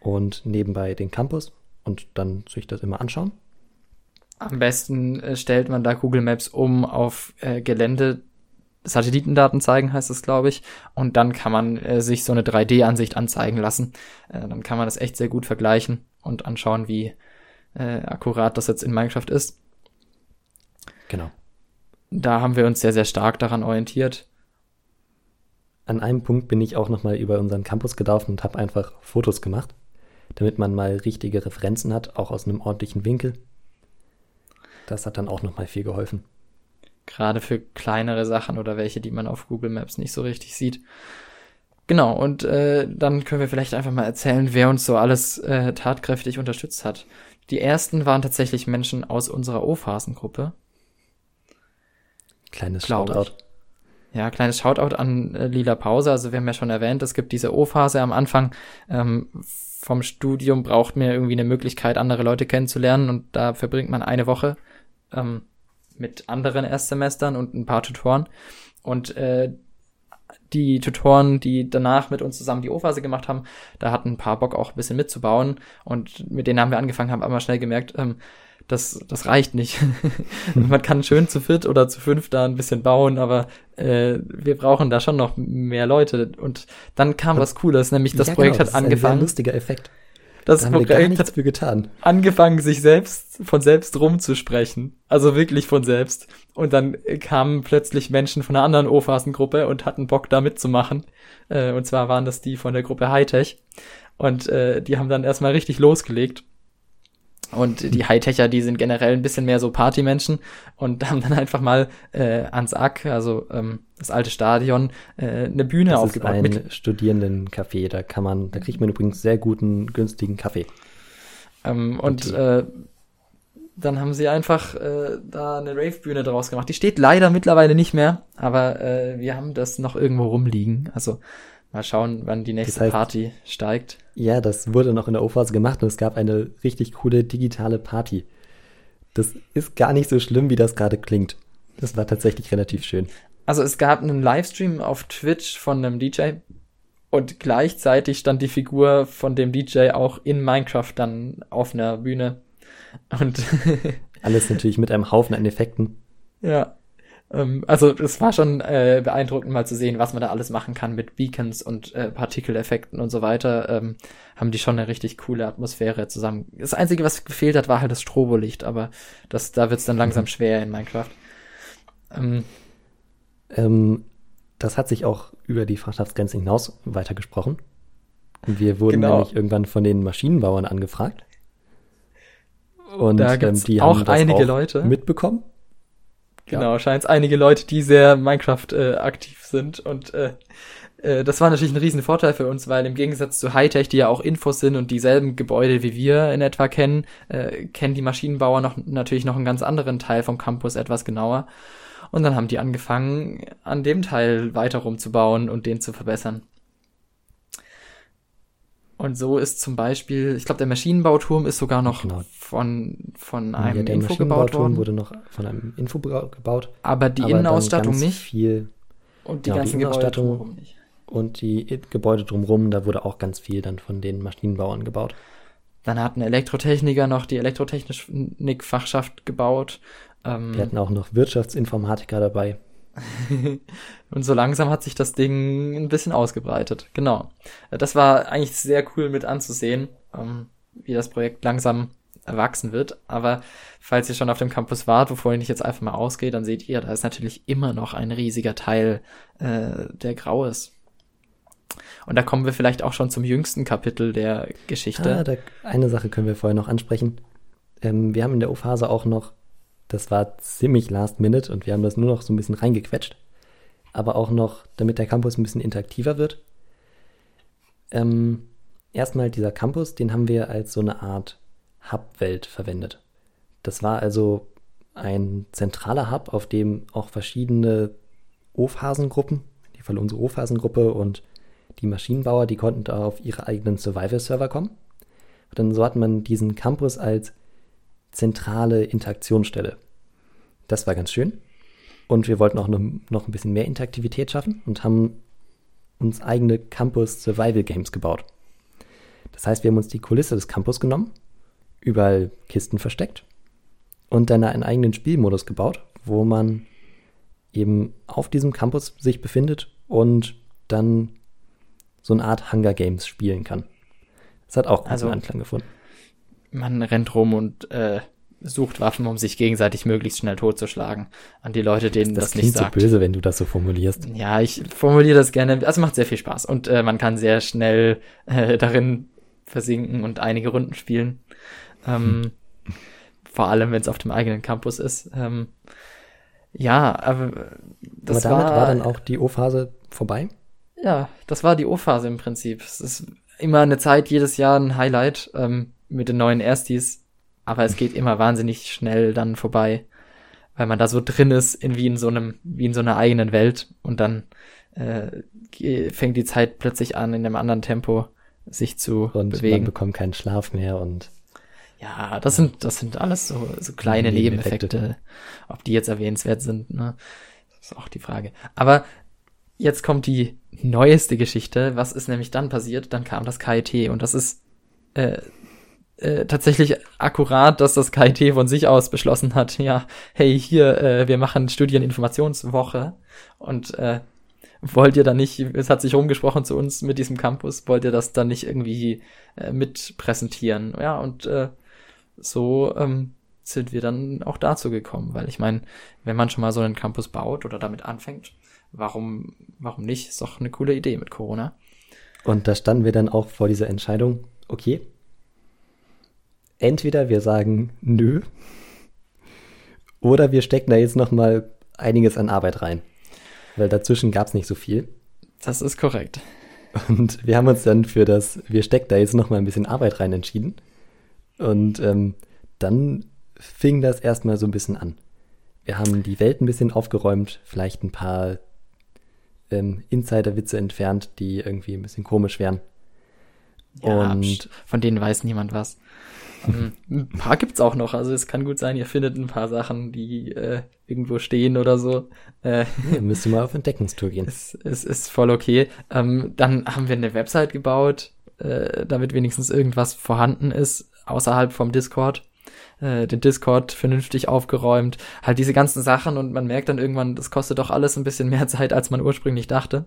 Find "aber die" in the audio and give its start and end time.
216.82-217.22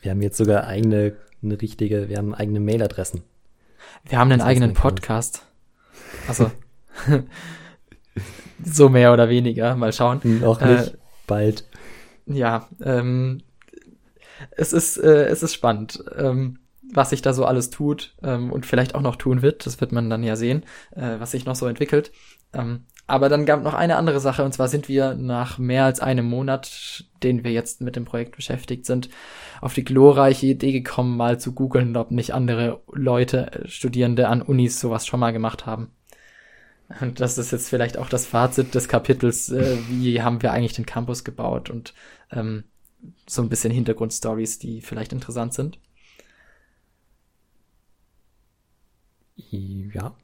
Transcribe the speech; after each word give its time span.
Wir 0.00 0.10
haben 0.10 0.22
jetzt 0.22 0.36
sogar 0.36 0.66
eigene, 0.66 1.14
eine 1.42 1.60
richtige, 1.60 2.08
wir 2.08 2.18
haben 2.18 2.34
eigene 2.34 2.60
Mailadressen. 2.60 3.22
Wir 4.04 4.18
haben 4.18 4.32
einen 4.32 4.42
eigenen 4.42 4.74
Podcast. 4.74 5.46
Also 6.28 6.50
so 8.64 8.88
mehr 8.88 9.12
oder 9.12 9.28
weniger, 9.28 9.76
mal 9.76 9.92
schauen. 9.92 10.20
Noch 10.24 10.60
nicht, 10.60 10.94
äh, 10.94 10.96
bald. 11.26 11.64
Ja, 12.26 12.68
ähm, 12.82 13.42
es 14.50 14.72
ist, 14.72 14.96
äh, 14.98 15.26
es 15.26 15.42
ist 15.42 15.54
spannend. 15.54 16.02
Ähm, 16.16 16.58
was 16.92 17.10
sich 17.10 17.22
da 17.22 17.32
so 17.32 17.44
alles 17.44 17.70
tut 17.70 18.14
ähm, 18.22 18.52
und 18.52 18.66
vielleicht 18.66 18.94
auch 18.94 19.00
noch 19.00 19.16
tun 19.16 19.42
wird. 19.42 19.66
Das 19.66 19.80
wird 19.80 19.92
man 19.92 20.10
dann 20.10 20.22
ja 20.22 20.36
sehen, 20.36 20.64
äh, 20.94 21.18
was 21.18 21.32
sich 21.32 21.44
noch 21.44 21.56
so 21.56 21.66
entwickelt. 21.66 22.12
Ähm, 22.52 22.84
aber 23.06 23.28
dann 23.28 23.46
gab 23.46 23.62
noch 23.62 23.74
eine 23.74 23.96
andere 23.96 24.18
Sache, 24.18 24.44
und 24.44 24.52
zwar 24.52 24.68
sind 24.68 24.88
wir 24.88 25.14
nach 25.14 25.58
mehr 25.58 25.84
als 25.84 26.00
einem 26.00 26.26
Monat, 26.26 27.04
den 27.22 27.44
wir 27.44 27.52
jetzt 27.52 27.80
mit 27.80 27.94
dem 27.94 28.04
Projekt 28.04 28.34
beschäftigt 28.34 28.84
sind, 28.84 29.08
auf 29.60 29.74
die 29.74 29.84
glorreiche 29.84 30.46
Idee 30.46 30.72
gekommen, 30.72 31.16
mal 31.16 31.38
zu 31.38 31.52
googeln, 31.52 31.96
ob 31.96 32.10
nicht 32.10 32.34
andere 32.34 32.80
Leute, 32.92 33.52
äh, 33.52 33.68
Studierende 33.68 34.28
an 34.28 34.42
Unis 34.42 34.80
sowas 34.80 35.06
schon 35.06 35.20
mal 35.20 35.32
gemacht 35.32 35.66
haben. 35.66 35.92
Und 37.00 37.20
das 37.20 37.36
ist 37.36 37.50
jetzt 37.50 37.68
vielleicht 37.68 37.98
auch 37.98 38.08
das 38.08 38.26
Fazit 38.26 38.74
des 38.74 38.88
Kapitels, 38.88 39.50
äh, 39.50 39.76
wie 39.88 40.22
haben 40.22 40.42
wir 40.42 40.52
eigentlich 40.52 40.74
den 40.74 40.86
Campus 40.86 41.24
gebaut 41.24 41.68
und 41.68 41.94
ähm, 42.30 42.64
so 43.26 43.42
ein 43.42 43.48
bisschen 43.48 43.72
Hintergrundstories, 43.72 44.58
die 44.58 44.80
vielleicht 44.80 45.12
interessant 45.12 45.54
sind. 45.54 45.78
Ja. 49.36 50.14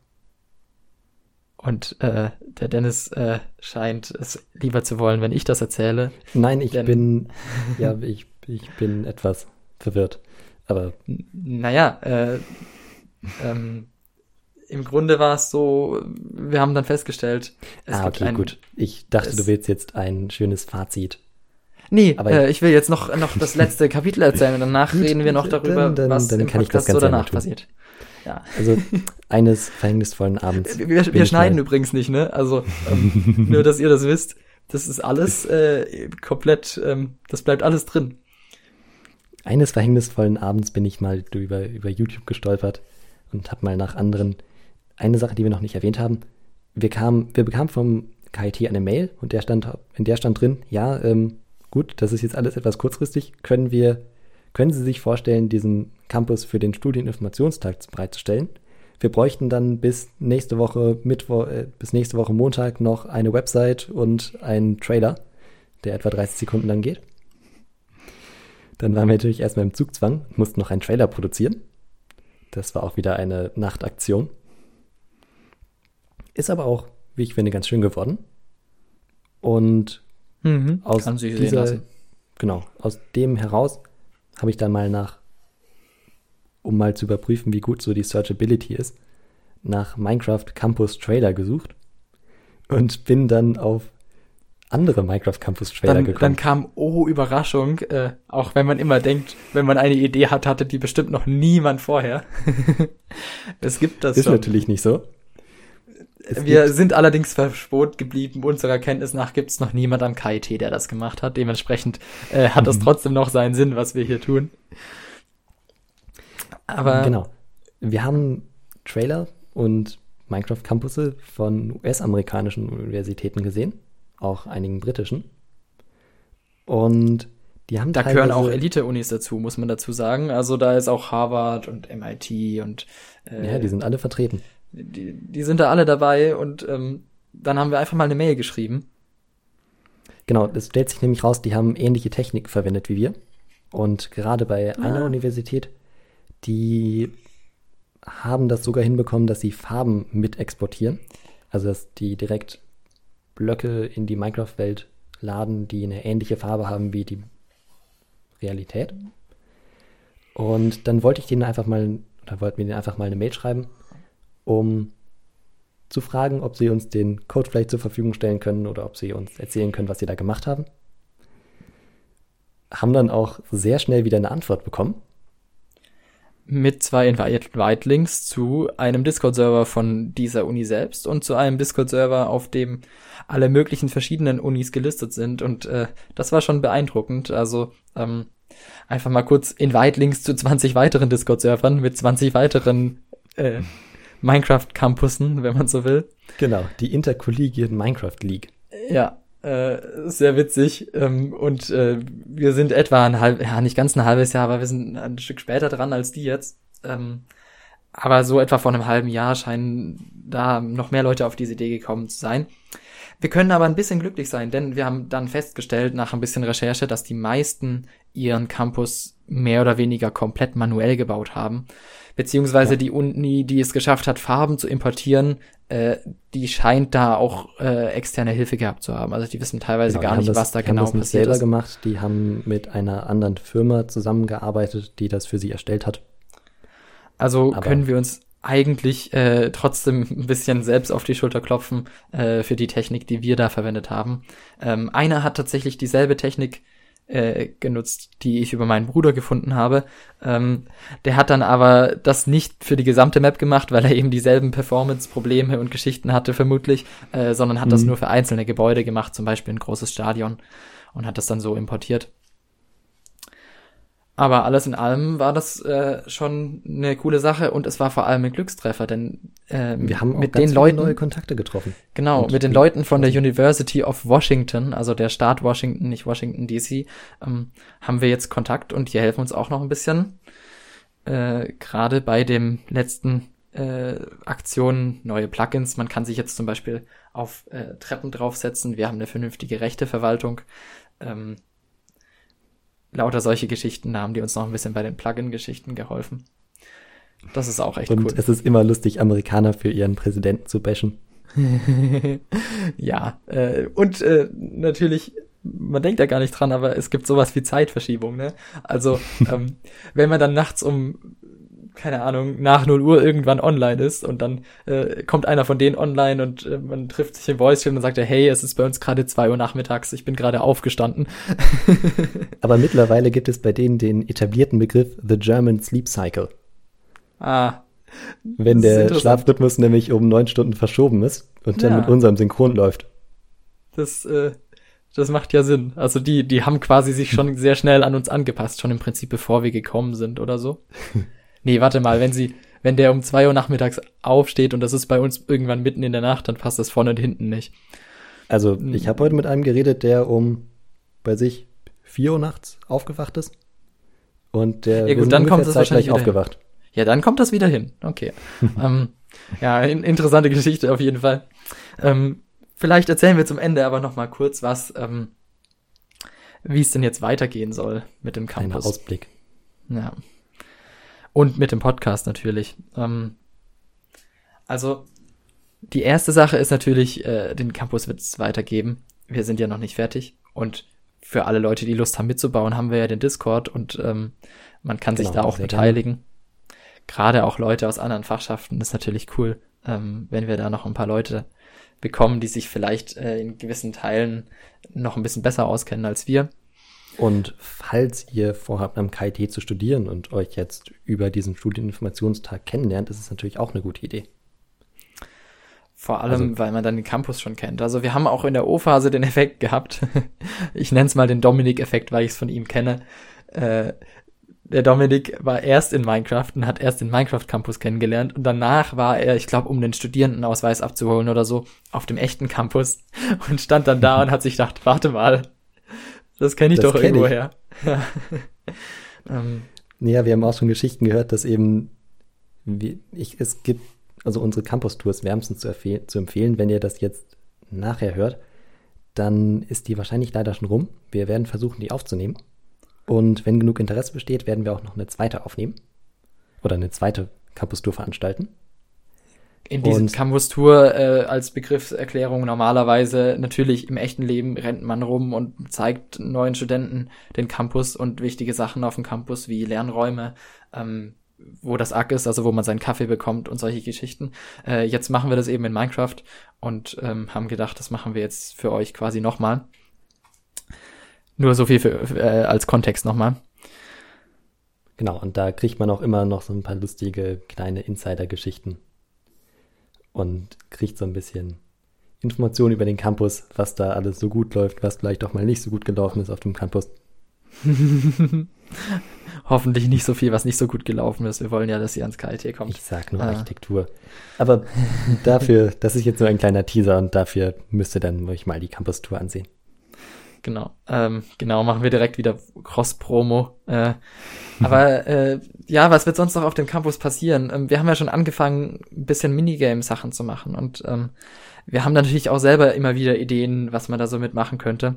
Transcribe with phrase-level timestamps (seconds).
[1.56, 6.10] Und äh, der Dennis äh, scheint es lieber zu wollen, wenn ich das erzähle.
[6.34, 7.28] Nein, ich denn, bin,
[7.78, 9.46] ja, ich, ich bin etwas
[9.78, 10.20] verwirrt.
[10.66, 10.92] Aber.
[11.06, 12.38] Naja, äh,
[13.44, 13.88] ähm,
[14.72, 17.52] im Grunde war es so, wir haben dann festgestellt,
[17.84, 18.58] es ah, okay, ein, gut.
[18.74, 21.18] Ich dachte, du willst jetzt ein schönes Fazit.
[21.90, 25.02] Nee, aber äh, ich will jetzt noch, noch das letzte Kapitel erzählen und danach gut,
[25.02, 27.68] reden wir noch darüber, dann, dann, was dann im Podcast so danach passiert.
[28.24, 28.42] Ja.
[28.56, 28.78] Also
[29.28, 30.78] eines verhängnisvollen Abends.
[30.88, 32.32] Wir, wir schneiden übrigens nicht, ne?
[32.32, 34.36] Also ähm, nur, dass ihr das wisst.
[34.68, 38.18] Das ist alles äh, komplett, ähm, das bleibt alles drin.
[39.44, 42.80] Eines verhängnisvollen Abends bin ich mal über, über YouTube gestolpert
[43.32, 44.36] und habe mal nach anderen.
[44.96, 46.20] Eine Sache, die wir noch nicht erwähnt haben.
[46.74, 50.58] Wir, kamen, wir bekamen vom KIT eine Mail und der stand, in der stand drin,
[50.70, 51.38] ja, ähm,
[51.70, 54.02] gut, das ist jetzt alles etwas kurzfristig, können wir
[54.52, 58.50] können Sie sich vorstellen, diesen Campus für den Studieninformationstag bereitzustellen?
[59.00, 63.88] Wir bräuchten dann bis nächste Woche Mittwoch, äh, bis nächste Woche Montag noch eine Website
[63.88, 65.16] und einen Trailer,
[65.84, 67.00] der etwa 30 Sekunden lang geht.
[68.78, 71.62] Dann waren wir natürlich erstmal im Zugzwang, mussten noch einen Trailer produzieren.
[72.50, 74.28] Das war auch wieder eine Nachtaktion.
[76.34, 78.18] Ist aber auch, wie ich finde, ganz schön geworden.
[79.40, 80.02] Und
[80.42, 81.80] mhm, aus dieser,
[82.38, 83.80] genau, aus dem heraus
[84.38, 85.18] habe ich dann mal nach,
[86.62, 88.96] um mal zu überprüfen, wie gut so die Searchability ist,
[89.62, 91.74] nach Minecraft Campus Trailer gesucht
[92.68, 93.90] und bin dann auf
[94.70, 96.20] andere Minecraft Campus Trailer dann, gekommen.
[96.20, 100.46] Dann kam, oh, Überraschung, äh, auch wenn man immer denkt, wenn man eine Idee hat,
[100.46, 102.24] hatte die bestimmt noch niemand vorher.
[103.60, 104.32] es gibt das Ist schon.
[104.32, 105.02] natürlich nicht so.
[106.28, 108.44] Es Wir sind allerdings verschont geblieben.
[108.44, 111.36] Unserer Kenntnis nach gibt es noch niemand am KIT, der das gemacht hat.
[111.36, 111.98] Dementsprechend
[112.32, 112.84] äh, hat das mhm.
[112.84, 114.50] trotzdem noch seinen Sinn, was wir hier tun.
[116.66, 117.28] Aber genau.
[117.80, 118.48] Wir haben
[118.84, 123.74] Trailer und Minecraft Campusse von US-amerikanischen Universitäten gesehen,
[124.18, 125.24] auch einigen britischen.
[126.64, 127.28] Und
[127.68, 130.30] die haben Da gehören auch Elite-Unis dazu, muss man dazu sagen.
[130.30, 132.86] Also da ist auch Harvard und MIT und
[133.24, 134.40] äh, Ja, die sind alle vertreten
[134.72, 138.36] die, die sind da alle dabei und ähm, dann haben wir einfach mal eine Mail
[138.36, 138.88] geschrieben.
[140.26, 143.12] Genau, das stellt sich nämlich raus, die haben ähnliche Technik verwendet wie wir.
[143.70, 144.82] Und gerade bei ah.
[144.82, 145.70] einer Universität,
[146.44, 147.10] die
[148.04, 151.00] haben das sogar hinbekommen, dass sie Farben mit exportieren.
[151.50, 152.60] Also dass die direkt
[153.34, 154.88] Blöcke in die Minecraft-Welt
[155.20, 157.22] laden, die eine ähnliche Farbe haben wie die
[158.40, 158.94] Realität.
[160.34, 163.32] Und dann wollte ich denen einfach mal, oder wollten wir denen einfach mal eine Mail
[163.32, 163.68] schreiben
[164.44, 164.92] um
[165.92, 169.12] zu fragen, ob sie uns den Code vielleicht zur Verfügung stellen können oder ob sie
[169.12, 170.64] uns erzählen können, was sie da gemacht haben.
[172.72, 174.94] Haben dann auch sehr schnell wieder eine Antwort bekommen.
[176.44, 182.50] Mit zwei Invite-Links zu einem Discord-Server von dieser Uni selbst und zu einem Discord-Server, auf
[182.50, 182.80] dem
[183.28, 185.42] alle möglichen verschiedenen Unis gelistet sind.
[185.42, 187.30] Und äh, das war schon beeindruckend.
[187.30, 188.26] Also ähm,
[188.88, 193.04] einfach mal kurz Invite-Links zu 20 weiteren Discord-Servern mit 20 weiteren
[193.36, 193.60] äh,
[194.22, 196.08] Minecraft-Campussen, wenn man so will.
[196.38, 198.48] Genau, die Intercollegiate Minecraft League.
[198.88, 200.94] Ja, äh, sehr witzig.
[200.94, 204.60] Ähm, und äh, wir sind etwa ein halb, ja, nicht ganz ein halbes Jahr, aber
[204.60, 206.58] wir sind ein Stück später dran als die jetzt.
[206.84, 207.22] Ähm,
[207.92, 211.78] aber so etwa vor einem halben Jahr scheinen da noch mehr Leute auf diese Idee
[211.78, 212.46] gekommen zu sein.
[213.22, 216.42] Wir können aber ein bisschen glücklich sein, denn wir haben dann festgestellt nach ein bisschen
[216.42, 221.66] Recherche, dass die meisten ihren Campus mehr oder weniger komplett manuell gebaut haben.
[222.16, 222.78] Beziehungsweise ja.
[222.78, 225.36] die Uni, die es geschafft hat, Farben zu importieren,
[225.68, 225.98] äh,
[226.34, 229.14] die scheint da auch äh, externe Hilfe gehabt zu haben.
[229.14, 231.02] Also die wissen teilweise genau, gar nicht, das, was da die genau haben das nicht
[231.02, 231.40] passiert selber ist.
[231.40, 231.78] gemacht.
[231.84, 236.02] Die haben mit einer anderen Firma zusammengearbeitet, die das für sie erstellt hat.
[237.18, 241.88] Also Aber können wir uns eigentlich äh, trotzdem ein bisschen selbst auf die Schulter klopfen
[242.10, 244.24] äh, für die Technik, die wir da verwendet haben.
[244.60, 246.62] Ähm, einer hat tatsächlich dieselbe Technik
[247.06, 249.84] äh, genutzt, die ich über meinen Bruder gefunden habe.
[250.22, 250.64] Ähm,
[251.04, 254.50] der hat dann aber das nicht für die gesamte Map gemacht, weil er eben dieselben
[254.50, 257.72] Performance-Probleme und Geschichten hatte, vermutlich, äh, sondern hat mhm.
[257.72, 260.38] das nur für einzelne Gebäude gemacht, zum Beispiel ein großes Stadion
[260.94, 262.08] und hat das dann so importiert.
[264.14, 268.06] Aber alles in allem war das äh, schon eine coole Sache und es war vor
[268.06, 271.74] allem ein Glückstreffer, denn äh, wir haben mit den Leuten neue Kontakte getroffen.
[271.94, 276.46] Genau, mit den Leuten von der University of Washington, also der Staat Washington, nicht Washington
[276.46, 276.86] DC,
[277.24, 280.18] ähm, haben wir jetzt Kontakt und die helfen uns auch noch ein bisschen.
[281.06, 283.94] Äh, Gerade bei dem letzten äh,
[284.26, 285.78] Aktionen, neue Plugins.
[285.78, 288.76] Man kann sich jetzt zum Beispiel auf äh, Treppen draufsetzen.
[288.76, 290.42] Wir haben eine vernünftige Rechteverwaltung.
[291.00, 291.36] Ähm,
[292.92, 296.24] lauter solche Geschichten haben die uns noch ein bisschen bei den Plugin-Geschichten geholfen.
[297.34, 298.10] Das ist auch echt Und cool.
[298.10, 300.98] Und es ist immer lustig, Amerikaner für ihren Präsidenten zu bashen.
[302.76, 307.34] ja, äh, und äh, natürlich, man denkt ja gar nicht dran, aber es gibt sowas
[307.34, 308.34] wie Zeitverschiebung, ne?
[308.62, 309.00] Also,
[309.32, 309.56] ähm,
[309.94, 310.98] wenn man dann nachts um
[311.74, 315.76] keine Ahnung, nach 0 Uhr irgendwann online ist und dann äh, kommt einer von denen
[315.76, 318.54] online und äh, man trifft sich im Voice und dann sagt er, hey, es ist
[318.54, 321.06] bei uns gerade 2 Uhr nachmittags, ich bin gerade aufgestanden.
[322.40, 326.28] Aber mittlerweile gibt es bei denen den etablierten Begriff The German Sleep Cycle.
[327.18, 327.62] Ah.
[328.22, 331.78] Wenn der Schlafrhythmus nämlich um neun Stunden verschoben ist und dann ja.
[331.78, 332.86] mit unserem Synchron läuft.
[333.76, 334.32] Das, äh,
[334.94, 335.72] das macht ja Sinn.
[335.76, 339.10] Also die, die haben quasi sich schon sehr schnell an uns angepasst, schon im Prinzip
[339.10, 340.64] bevor wir gekommen sind oder so.
[341.42, 344.86] Nee, warte mal, wenn sie, wenn der um zwei Uhr nachmittags aufsteht und das ist
[344.86, 347.52] bei uns irgendwann mitten in der Nacht, dann passt das vorne und hinten nicht.
[348.28, 348.74] Also, hm.
[348.74, 350.48] ich habe heute mit einem geredet, der um
[351.02, 351.46] bei sich
[351.82, 353.32] vier Uhr nachts aufgewacht ist.
[354.30, 356.34] Und der ja, gut, dann kommt das wahrscheinlich aufgewacht.
[356.34, 356.42] Hin.
[356.72, 357.72] Ja, dann kommt das wieder hin.
[357.82, 358.12] Okay.
[358.62, 358.88] ähm,
[359.40, 361.26] ja, in, interessante Geschichte auf jeden Fall.
[361.82, 362.22] Ähm,
[362.56, 365.08] vielleicht erzählen wir zum Ende aber noch mal kurz was, ähm,
[366.44, 368.64] wie es denn jetzt weitergehen soll mit dem Campus.
[368.64, 369.08] Ein Ausblick.
[369.68, 369.92] Ja.
[371.12, 372.56] Und mit dem Podcast natürlich.
[372.76, 373.16] Ähm,
[374.46, 374.86] also,
[375.60, 378.82] die erste Sache ist natürlich, äh, den Campus wird es weitergeben.
[379.08, 380.16] Wir sind ja noch nicht fertig.
[380.34, 380.66] Und
[381.00, 384.12] für alle Leute, die Lust haben mitzubauen, haben wir ja den Discord und ähm,
[384.62, 386.04] man kann genau, sich da auch beteiligen.
[386.86, 390.74] Gerade auch Leute aus anderen Fachschaften ist natürlich cool, ähm, wenn wir da noch ein
[390.74, 391.26] paar Leute
[391.80, 394.28] bekommen, die sich vielleicht äh, in gewissen Teilen
[394.72, 396.30] noch ein bisschen besser auskennen als wir.
[396.98, 402.90] Und falls ihr vorhabt, am KIT zu studieren und euch jetzt über diesen Studieninformationstag kennenlernt,
[402.90, 404.04] ist es natürlich auch eine gute Idee.
[405.74, 407.60] Vor allem, also, weil man dann den Campus schon kennt.
[407.60, 409.80] Also wir haben auch in der O-Phase den Effekt gehabt.
[410.54, 412.82] ich nenne es mal den Dominik-Effekt, weil ich es von ihm kenne.
[413.28, 413.72] Äh,
[414.44, 418.76] der Dominik war erst in Minecraft und hat erst den Minecraft Campus kennengelernt und danach
[418.76, 422.84] war er, ich glaube, um den Studierendenausweis abzuholen oder so, auf dem echten Campus
[423.30, 425.22] und stand dann da und hat sich gedacht, warte mal,
[426.22, 427.10] das kenne ich das doch kenn irgendwo ich.
[427.10, 427.30] her.
[429.10, 429.42] ähm.
[429.80, 431.70] Ja, wir haben auch schon Geschichten gehört, dass eben
[432.44, 433.62] wie, ich, es gibt,
[434.04, 435.52] also unsere Campus-Tours wärmstens zu,
[435.86, 436.38] zu empfehlen.
[436.38, 437.16] Wenn ihr das jetzt
[437.50, 438.18] nachher hört,
[438.94, 440.68] dann ist die wahrscheinlich leider schon rum.
[440.92, 442.16] Wir werden versuchen, die aufzunehmen.
[442.86, 445.54] Und wenn genug Interesse besteht, werden wir auch noch eine zweite aufnehmen.
[446.44, 448.28] Oder eine zweite Campus-Tour veranstalten
[449.52, 455.12] in diesem Campus Tour äh, als Begriffserklärung normalerweise natürlich im echten Leben rennt man rum
[455.12, 460.14] und zeigt neuen Studenten den Campus und wichtige Sachen auf dem Campus wie Lernräume,
[460.54, 460.94] ähm,
[461.42, 464.12] wo das Ack ist, also wo man seinen Kaffee bekommt und solche Geschichten.
[464.46, 465.96] Äh, jetzt machen wir das eben in Minecraft
[466.40, 469.44] und ähm, haben gedacht, das machen wir jetzt für euch quasi nochmal.
[471.18, 473.16] Nur so viel für, äh, als Kontext nochmal.
[474.78, 478.56] Genau, und da kriegt man auch immer noch so ein paar lustige kleine Insider-Geschichten
[479.92, 481.36] und kriegt so ein bisschen
[482.00, 485.42] Informationen über den Campus, was da alles so gut läuft, was vielleicht auch mal nicht
[485.42, 486.68] so gut gelaufen ist auf dem Campus.
[489.24, 491.20] Hoffentlich nicht so viel, was nicht so gut gelaufen ist.
[491.20, 492.50] Wir wollen ja, dass ihr ans KIT kommt.
[492.50, 493.08] Ich sag nur ah.
[493.10, 493.66] Architektur.
[494.18, 494.44] Aber
[495.04, 498.40] dafür, das ist jetzt nur ein kleiner Teaser und dafür müsst ihr dann euch mal
[498.40, 499.28] die Campus-Tour ansehen.
[500.22, 500.50] Genau.
[500.68, 503.38] Ähm, genau, machen wir direkt wieder Cross-Promo.
[503.46, 503.74] Äh,
[504.42, 507.30] aber äh, ja, was wird sonst noch auf dem Campus passieren?
[507.32, 510.90] Ähm, wir haben ja schon angefangen, ein bisschen Minigame-Sachen zu machen und ähm,
[511.46, 514.76] wir haben natürlich auch selber immer wieder Ideen, was man da so mitmachen könnte.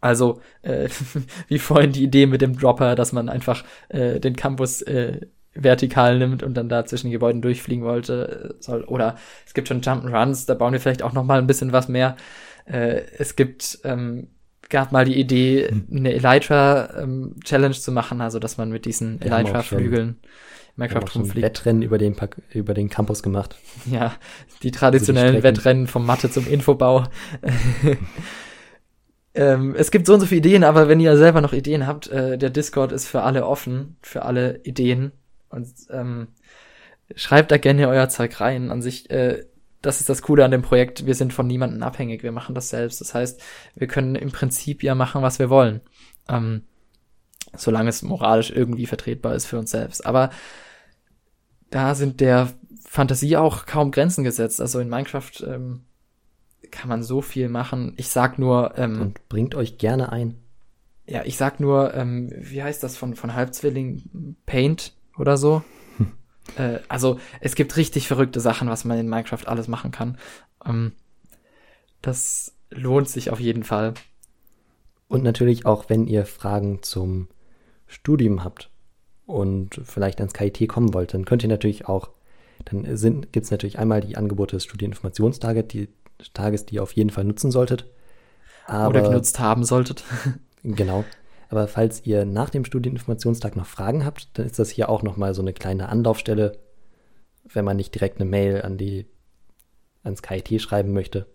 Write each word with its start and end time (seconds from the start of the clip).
Also, 0.00 0.40
äh, 0.62 0.88
wie 1.48 1.58
vorhin 1.58 1.92
die 1.92 2.04
Idee 2.04 2.26
mit 2.26 2.40
dem 2.40 2.56
Dropper, 2.56 2.94
dass 2.94 3.12
man 3.12 3.28
einfach 3.28 3.64
äh, 3.88 4.20
den 4.20 4.36
Campus 4.36 4.82
äh, 4.82 5.26
vertikal 5.54 6.18
nimmt 6.18 6.42
und 6.42 6.54
dann 6.54 6.68
da 6.68 6.84
zwischen 6.84 7.10
Gebäuden 7.10 7.42
durchfliegen 7.42 7.84
wollte 7.84 8.54
äh, 8.58 8.62
soll. 8.62 8.84
Oder 8.84 9.16
es 9.46 9.54
gibt 9.54 9.68
schon 9.68 9.80
Jump'n'Runs, 9.80 10.46
da 10.46 10.54
bauen 10.54 10.72
wir 10.72 10.80
vielleicht 10.80 11.02
auch 11.02 11.12
noch 11.12 11.24
mal 11.24 11.38
ein 11.38 11.46
bisschen 11.46 11.72
was 11.72 11.88
mehr. 11.88 12.16
Äh, 12.70 13.02
es 13.18 13.36
gibt 13.36 13.78
ähm, 13.84 14.28
gab 14.68 14.92
mal 14.92 15.04
die 15.04 15.18
Idee, 15.18 15.68
hm. 15.68 15.86
eine 15.90 16.12
Elytra-Challenge 16.14 17.74
ähm, 17.74 17.80
zu 17.80 17.92
machen, 17.92 18.20
also 18.20 18.38
dass 18.38 18.58
man 18.58 18.70
mit 18.70 18.84
diesen 18.84 19.20
Elytra-Flügeln 19.20 20.18
Minecraft 20.78 21.16
rumfliegt. 21.16 21.44
Wettrennen 21.44 21.82
über 21.82 21.98
den, 21.98 22.16
über 22.52 22.72
den 22.72 22.88
Campus 22.88 23.24
gemacht. 23.24 23.56
Ja, 23.90 24.14
die 24.62 24.70
traditionellen 24.70 25.34
also 25.34 25.38
die 25.38 25.42
Wettrennen 25.42 25.86
vom 25.88 26.06
Mathe 26.06 26.30
zum 26.30 26.46
Infobau. 26.46 27.04
ähm, 29.34 29.74
es 29.76 29.90
gibt 29.90 30.06
so 30.06 30.14
und 30.14 30.20
so 30.20 30.26
viele 30.26 30.38
Ideen, 30.38 30.62
aber 30.62 30.86
wenn 30.86 31.00
ihr 31.00 31.16
selber 31.16 31.40
noch 31.40 31.52
Ideen 31.52 31.88
habt, 31.88 32.06
äh, 32.08 32.38
der 32.38 32.50
Discord 32.50 32.92
ist 32.92 33.08
für 33.08 33.22
alle 33.22 33.44
offen, 33.44 33.96
für 34.02 34.22
alle 34.22 34.60
Ideen. 34.62 35.10
Und 35.48 35.66
ähm, 35.90 36.28
schreibt 37.16 37.50
da 37.50 37.56
gerne 37.56 37.88
euer 37.88 38.08
Zeug 38.08 38.40
rein. 38.40 38.70
An 38.70 38.80
sich, 38.80 39.10
äh, 39.10 39.46
das 39.82 40.00
ist 40.00 40.08
das 40.08 40.22
Coole 40.22 40.44
an 40.44 40.50
dem 40.50 40.62
Projekt. 40.62 41.06
Wir 41.06 41.14
sind 41.14 41.32
von 41.32 41.46
niemandem 41.46 41.82
abhängig. 41.82 42.22
Wir 42.22 42.32
machen 42.32 42.54
das 42.54 42.68
selbst. 42.68 43.00
Das 43.00 43.14
heißt, 43.14 43.40
wir 43.76 43.86
können 43.86 44.16
im 44.16 44.32
Prinzip 44.32 44.82
ja 44.82 44.94
machen, 44.94 45.22
was 45.22 45.38
wir 45.38 45.50
wollen. 45.50 45.80
Ähm, 46.28 46.62
solange 47.56 47.88
es 47.88 48.02
moralisch 48.02 48.50
irgendwie 48.50 48.86
vertretbar 48.86 49.34
ist 49.34 49.46
für 49.46 49.58
uns 49.58 49.70
selbst. 49.70 50.04
Aber 50.04 50.30
da 51.70 51.94
sind 51.94 52.20
der 52.20 52.48
Fantasie 52.84 53.36
auch 53.36 53.66
kaum 53.66 53.90
Grenzen 53.90 54.24
gesetzt. 54.24 54.60
Also 54.60 54.80
in 54.80 54.88
Minecraft 54.88 55.30
ähm, 55.46 55.82
kann 56.70 56.88
man 56.88 57.02
so 57.02 57.20
viel 57.20 57.48
machen. 57.48 57.94
Ich 57.96 58.08
sag 58.08 58.38
nur. 58.38 58.76
Ähm, 58.76 59.00
Und 59.00 59.28
bringt 59.28 59.54
euch 59.54 59.78
gerne 59.78 60.10
ein. 60.10 60.38
Ja, 61.06 61.22
ich 61.24 61.36
sag 61.36 61.60
nur, 61.60 61.94
ähm, 61.94 62.30
wie 62.36 62.62
heißt 62.62 62.82
das 62.82 62.96
von, 62.96 63.14
von 63.14 63.34
Halbzwilling? 63.34 64.36
Paint 64.44 64.94
oder 65.16 65.36
so. 65.36 65.62
Äh, 66.56 66.78
also 66.88 67.18
es 67.40 67.54
gibt 67.54 67.76
richtig 67.76 68.08
verrückte 68.08 68.40
Sachen, 68.40 68.68
was 68.68 68.84
man 68.84 68.98
in 68.98 69.08
Minecraft 69.08 69.46
alles 69.46 69.68
machen 69.68 69.90
kann. 69.90 70.18
Ähm, 70.64 70.92
das 72.02 72.54
lohnt 72.70 73.08
sich 73.08 73.30
auf 73.30 73.40
jeden 73.40 73.64
Fall. 73.64 73.94
Und 75.08 75.22
natürlich 75.24 75.66
auch, 75.66 75.88
wenn 75.88 76.06
ihr 76.06 76.26
Fragen 76.26 76.82
zum 76.82 77.28
Studium 77.86 78.44
habt 78.44 78.70
und 79.26 79.80
vielleicht 79.84 80.20
ans 80.20 80.34
KIT 80.34 80.68
kommen 80.68 80.92
wollt, 80.92 81.14
dann 81.14 81.24
könnt 81.24 81.42
ihr 81.42 81.48
natürlich 81.48 81.88
auch, 81.88 82.10
dann 82.66 82.82
gibt 83.32 83.44
es 83.44 83.50
natürlich 83.50 83.78
einmal 83.78 84.02
die 84.02 84.16
Angebote 84.16 84.56
des 84.56 84.64
Studieninformationstages, 84.64 85.68
die, 85.68 85.88
Tages, 86.34 86.66
die 86.66 86.76
ihr 86.76 86.82
auf 86.82 86.92
jeden 86.92 87.10
Fall 87.10 87.24
nutzen 87.24 87.50
solltet. 87.50 87.86
Aber, 88.66 88.88
Oder 88.88 89.02
genutzt 89.08 89.38
haben 89.38 89.64
solltet. 89.64 90.04
genau. 90.62 91.04
Aber 91.48 91.66
falls 91.66 92.04
ihr 92.04 92.24
nach 92.24 92.50
dem 92.50 92.64
Studieninformationstag 92.64 93.56
noch 93.56 93.66
Fragen 93.66 94.04
habt, 94.04 94.38
dann 94.38 94.46
ist 94.46 94.58
das 94.58 94.70
hier 94.70 94.88
auch 94.88 95.02
nochmal 95.02 95.34
so 95.34 95.42
eine 95.42 95.52
kleine 95.52 95.88
Anlaufstelle, 95.88 96.58
wenn 97.44 97.64
man 97.64 97.76
nicht 97.76 97.94
direkt 97.94 98.20
eine 98.20 98.28
Mail 98.28 98.62
an 98.62 98.76
die, 98.76 99.06
ans 100.02 100.22
KIT 100.22 100.60
schreiben 100.60 100.92
möchte. 100.92 101.26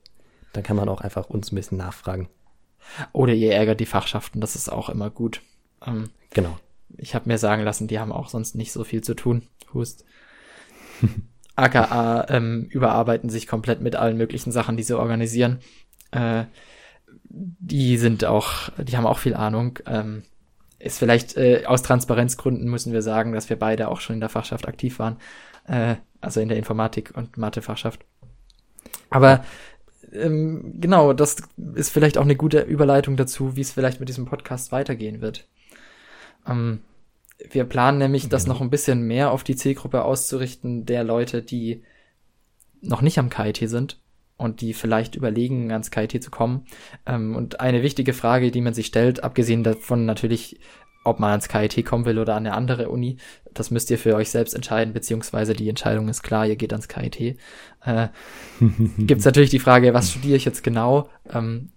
Dann 0.54 0.64
kann 0.64 0.76
man 0.76 0.90
auch 0.90 1.02
einfach 1.02 1.30
uns 1.30 1.52
ein 1.52 1.56
bisschen 1.56 1.80
nachfragen. 1.80 2.30
Oder 3.12 3.34
ihr 3.34 3.54
ärgert 3.54 3.80
die 3.80 3.86
Fachschaften, 3.86 4.42
das 4.42 4.56
ist 4.56 4.70
auch 4.70 4.90
immer 4.90 5.10
gut. 5.10 5.42
Ähm, 5.86 6.10
genau. 6.30 6.58
Ich 6.96 7.16
habe 7.16 7.28
mir 7.28 7.40
sagen 7.40 7.64
lassen, 7.64 7.88
die 7.88 8.00
haben 8.00 8.12
auch 8.12 8.30
sonst 8.30 8.56
nicht 8.56 8.72
so 8.72 8.84
viel 8.84 9.02
zu 9.02 9.16
tun. 9.16 9.48
Hust. 9.74 10.06
AKA 11.56 12.28
ähm, 12.30 12.68
überarbeiten 12.70 13.30
sich 13.30 13.48
komplett 13.48 13.82
mit 13.82 13.96
allen 13.96 14.18
möglichen 14.18 14.52
Sachen, 14.52 14.78
die 14.78 14.84
sie 14.84 14.98
organisieren. 14.98 15.60
Äh, 16.12 16.46
die 17.30 17.98
sind 17.98 18.26
auch, 18.26 18.70
die 18.78 18.96
haben 18.98 19.08
auch 19.08 19.20
viel 19.20 19.34
Ahnung. 19.34 19.80
Ähm, 19.86 20.24
ist 20.80 21.00
vielleicht 21.00 21.38
äh, 21.38 21.64
aus 21.66 21.82
Transparenzgründen 21.82 22.70
müssen 22.70 22.94
wir 22.94 23.02
sagen, 23.02 23.32
dass 23.32 23.50
wir 23.50 23.58
beide 23.58 23.88
auch 23.88 24.02
schon 24.02 24.16
in 24.16 24.20
der 24.20 24.30
Fachschaft 24.30 24.68
aktiv 24.68 25.00
waren, 25.00 25.18
äh, 25.66 25.96
also 26.20 26.42
in 26.42 26.50
der 26.50 26.58
Informatik 26.58 27.14
und 27.16 27.38
Mathefachschaft. 27.38 28.06
Aber 29.10 29.46
ähm, 30.12 30.76
genau, 30.80 31.14
das 31.14 31.38
ist 31.76 31.90
vielleicht 31.90 32.18
auch 32.18 32.24
eine 32.24 32.36
gute 32.36 32.62
Überleitung 32.62 33.16
dazu, 33.16 33.56
wie 33.56 33.62
es 33.62 33.72
vielleicht 33.72 34.00
mit 34.00 34.10
diesem 34.10 34.26
Podcast 34.26 34.72
weitergehen 34.72 35.22
wird. 35.22 35.48
Ähm, 36.46 36.82
wir 37.50 37.64
planen 37.64 37.98
nämlich, 37.98 38.30
das 38.30 38.44
genau. 38.44 38.56
noch 38.56 38.62
ein 38.62 38.70
bisschen 38.70 39.04
mehr 39.04 39.32
auf 39.32 39.44
die 39.44 39.56
Zielgruppe 39.56 40.04
auszurichten, 40.04 40.86
der 40.86 41.04
Leute, 41.04 41.42
die 41.42 41.84
noch 42.82 43.02
nicht 43.02 43.18
am 43.20 43.30
KIT 43.30 43.70
sind 43.70 44.03
und 44.38 44.62
die 44.62 44.74
vielleicht 44.74 45.16
überlegen, 45.16 45.72
ans 45.72 45.92
KIT 45.92 46.24
zu 46.24 46.32
kommen. 46.32 46.66
Ähm, 47.06 47.36
und 47.36 47.60
eine 47.60 47.84
wichtige 47.84 48.14
Frage, 48.14 48.52
die 48.52 48.62
man 48.62 48.74
sich 48.74 48.88
stellt, 48.88 49.24
abgesehen 49.24 49.64
davon 49.64 50.06
natürlich, 50.06 50.60
ob 51.04 51.20
man 51.20 51.32
ans 51.32 51.48
KIT 51.48 51.86
kommen 51.86 52.06
will 52.06 52.20
oder 52.20 52.36
an 52.36 52.46
eine 52.46 52.56
andere 52.56 52.90
Uni, 52.90 53.18
das 53.54 53.72
müsst 53.72 53.92
ihr 53.92 53.98
für 53.98 54.16
euch 54.16 54.30
selbst 54.30 54.54
entscheiden, 54.54 54.94
beziehungsweise 54.94 55.54
die 55.54 55.70
Entscheidung 55.70 56.08
ist 56.08 56.24
klar, 56.24 56.48
ihr 56.48 56.56
geht 56.56 56.74
ans 56.74 56.88
KIT. 56.88 57.38
Äh, 57.86 58.08
Gibt 58.98 59.20
es 59.20 59.26
natürlich 59.26 59.50
die 59.50 59.60
Frage, 59.60 59.94
was 59.94 60.12
studiere 60.12 60.38
ich 60.38 60.46
jetzt 60.46 60.64
genau? 60.64 61.10
Ähm, 61.32 61.72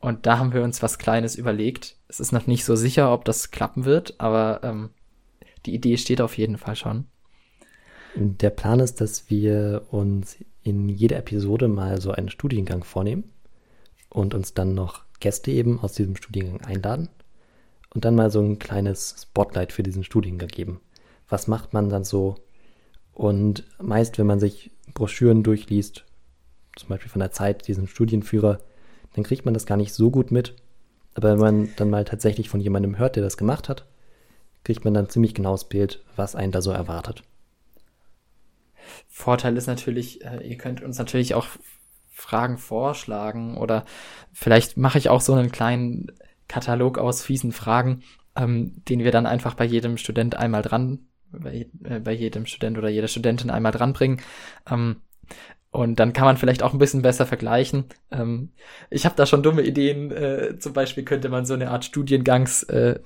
und 0.00 0.26
da 0.26 0.38
haben 0.38 0.54
wir 0.54 0.62
uns 0.62 0.82
was 0.82 0.98
Kleines 0.98 1.36
überlegt. 1.36 1.96
Es 2.08 2.20
ist 2.20 2.32
noch 2.32 2.46
nicht 2.46 2.64
so 2.64 2.74
sicher, 2.74 3.12
ob 3.12 3.24
das 3.24 3.50
klappen 3.50 3.84
wird, 3.84 4.14
aber 4.18 4.60
ähm, 4.62 4.90
die 5.66 5.74
Idee 5.74 5.98
steht 5.98 6.22
auf 6.22 6.38
jeden 6.38 6.56
Fall 6.56 6.76
schon. 6.76 7.06
Der 8.16 8.50
Plan 8.50 8.80
ist, 8.80 9.00
dass 9.00 9.28
wir 9.28 9.86
uns 9.90 10.38
in 10.62 10.88
jeder 10.88 11.16
Episode 11.16 11.68
mal 11.68 12.00
so 12.00 12.10
einen 12.10 12.28
Studiengang 12.28 12.84
vornehmen 12.84 13.24
und 14.08 14.34
uns 14.34 14.54
dann 14.54 14.74
noch 14.74 15.04
Gäste 15.20 15.50
eben 15.50 15.80
aus 15.80 15.92
diesem 15.92 16.16
Studiengang 16.16 16.62
einladen 16.62 17.08
und 17.94 18.04
dann 18.04 18.14
mal 18.14 18.30
so 18.30 18.40
ein 18.40 18.58
kleines 18.58 19.14
Spotlight 19.22 19.72
für 19.72 19.82
diesen 19.82 20.04
Studiengang 20.04 20.48
geben. 20.48 20.80
Was 21.28 21.46
macht 21.46 21.72
man 21.72 21.88
dann 21.88 22.04
so? 22.04 22.36
Und 23.12 23.64
meist, 23.80 24.18
wenn 24.18 24.26
man 24.26 24.40
sich 24.40 24.70
Broschüren 24.94 25.42
durchliest, 25.42 26.04
zum 26.76 26.88
Beispiel 26.88 27.10
von 27.10 27.20
der 27.20 27.32
Zeit, 27.32 27.68
diesen 27.68 27.86
Studienführer, 27.86 28.60
dann 29.14 29.24
kriegt 29.24 29.44
man 29.44 29.54
das 29.54 29.66
gar 29.66 29.76
nicht 29.76 29.92
so 29.92 30.10
gut 30.10 30.30
mit. 30.30 30.54
Aber 31.14 31.32
wenn 31.32 31.38
man 31.38 31.68
dann 31.76 31.90
mal 31.90 32.04
tatsächlich 32.04 32.48
von 32.48 32.60
jemandem 32.60 32.98
hört, 32.98 33.16
der 33.16 33.22
das 33.22 33.36
gemacht 33.36 33.68
hat, 33.68 33.86
kriegt 34.64 34.84
man 34.84 34.94
dann 34.94 35.08
ziemlich 35.08 35.34
genaues 35.34 35.64
Bild, 35.64 36.02
was 36.16 36.36
einen 36.36 36.52
da 36.52 36.62
so 36.62 36.70
erwartet. 36.70 37.22
Vorteil 39.08 39.56
ist 39.56 39.66
natürlich, 39.66 40.24
äh, 40.24 40.46
ihr 40.46 40.56
könnt 40.56 40.82
uns 40.82 40.98
natürlich 40.98 41.34
auch 41.34 41.46
Fragen 42.10 42.58
vorschlagen 42.58 43.56
oder 43.56 43.84
vielleicht 44.32 44.76
mache 44.76 44.98
ich 44.98 45.08
auch 45.08 45.20
so 45.20 45.34
einen 45.34 45.52
kleinen 45.52 46.12
Katalog 46.48 46.98
aus 46.98 47.22
fiesen 47.22 47.52
Fragen, 47.52 48.02
ähm, 48.36 48.82
den 48.88 49.00
wir 49.00 49.12
dann 49.12 49.26
einfach 49.26 49.54
bei 49.54 49.64
jedem 49.64 49.96
Student 49.96 50.36
einmal 50.36 50.62
dran, 50.62 51.06
bei, 51.32 51.68
äh, 51.84 52.00
bei 52.00 52.12
jedem 52.12 52.46
Student 52.46 52.76
oder 52.76 52.88
jeder 52.88 53.08
Studentin 53.08 53.50
einmal 53.50 53.72
dranbringen. 53.72 54.20
Ähm, 54.70 54.96
und 55.70 56.00
dann 56.00 56.12
kann 56.12 56.24
man 56.24 56.36
vielleicht 56.36 56.64
auch 56.64 56.72
ein 56.72 56.80
bisschen 56.80 57.02
besser 57.02 57.26
vergleichen. 57.26 57.84
Ähm, 58.10 58.50
ich 58.90 59.04
habe 59.04 59.14
da 59.14 59.24
schon 59.24 59.42
dumme 59.42 59.62
Ideen. 59.62 60.10
Äh, 60.10 60.58
zum 60.58 60.72
Beispiel 60.72 61.04
könnte 61.04 61.28
man 61.28 61.46
so 61.46 61.54
eine 61.54 61.70
Art 61.70 61.84
Studiengangs 61.84 62.64
äh, 62.64 62.98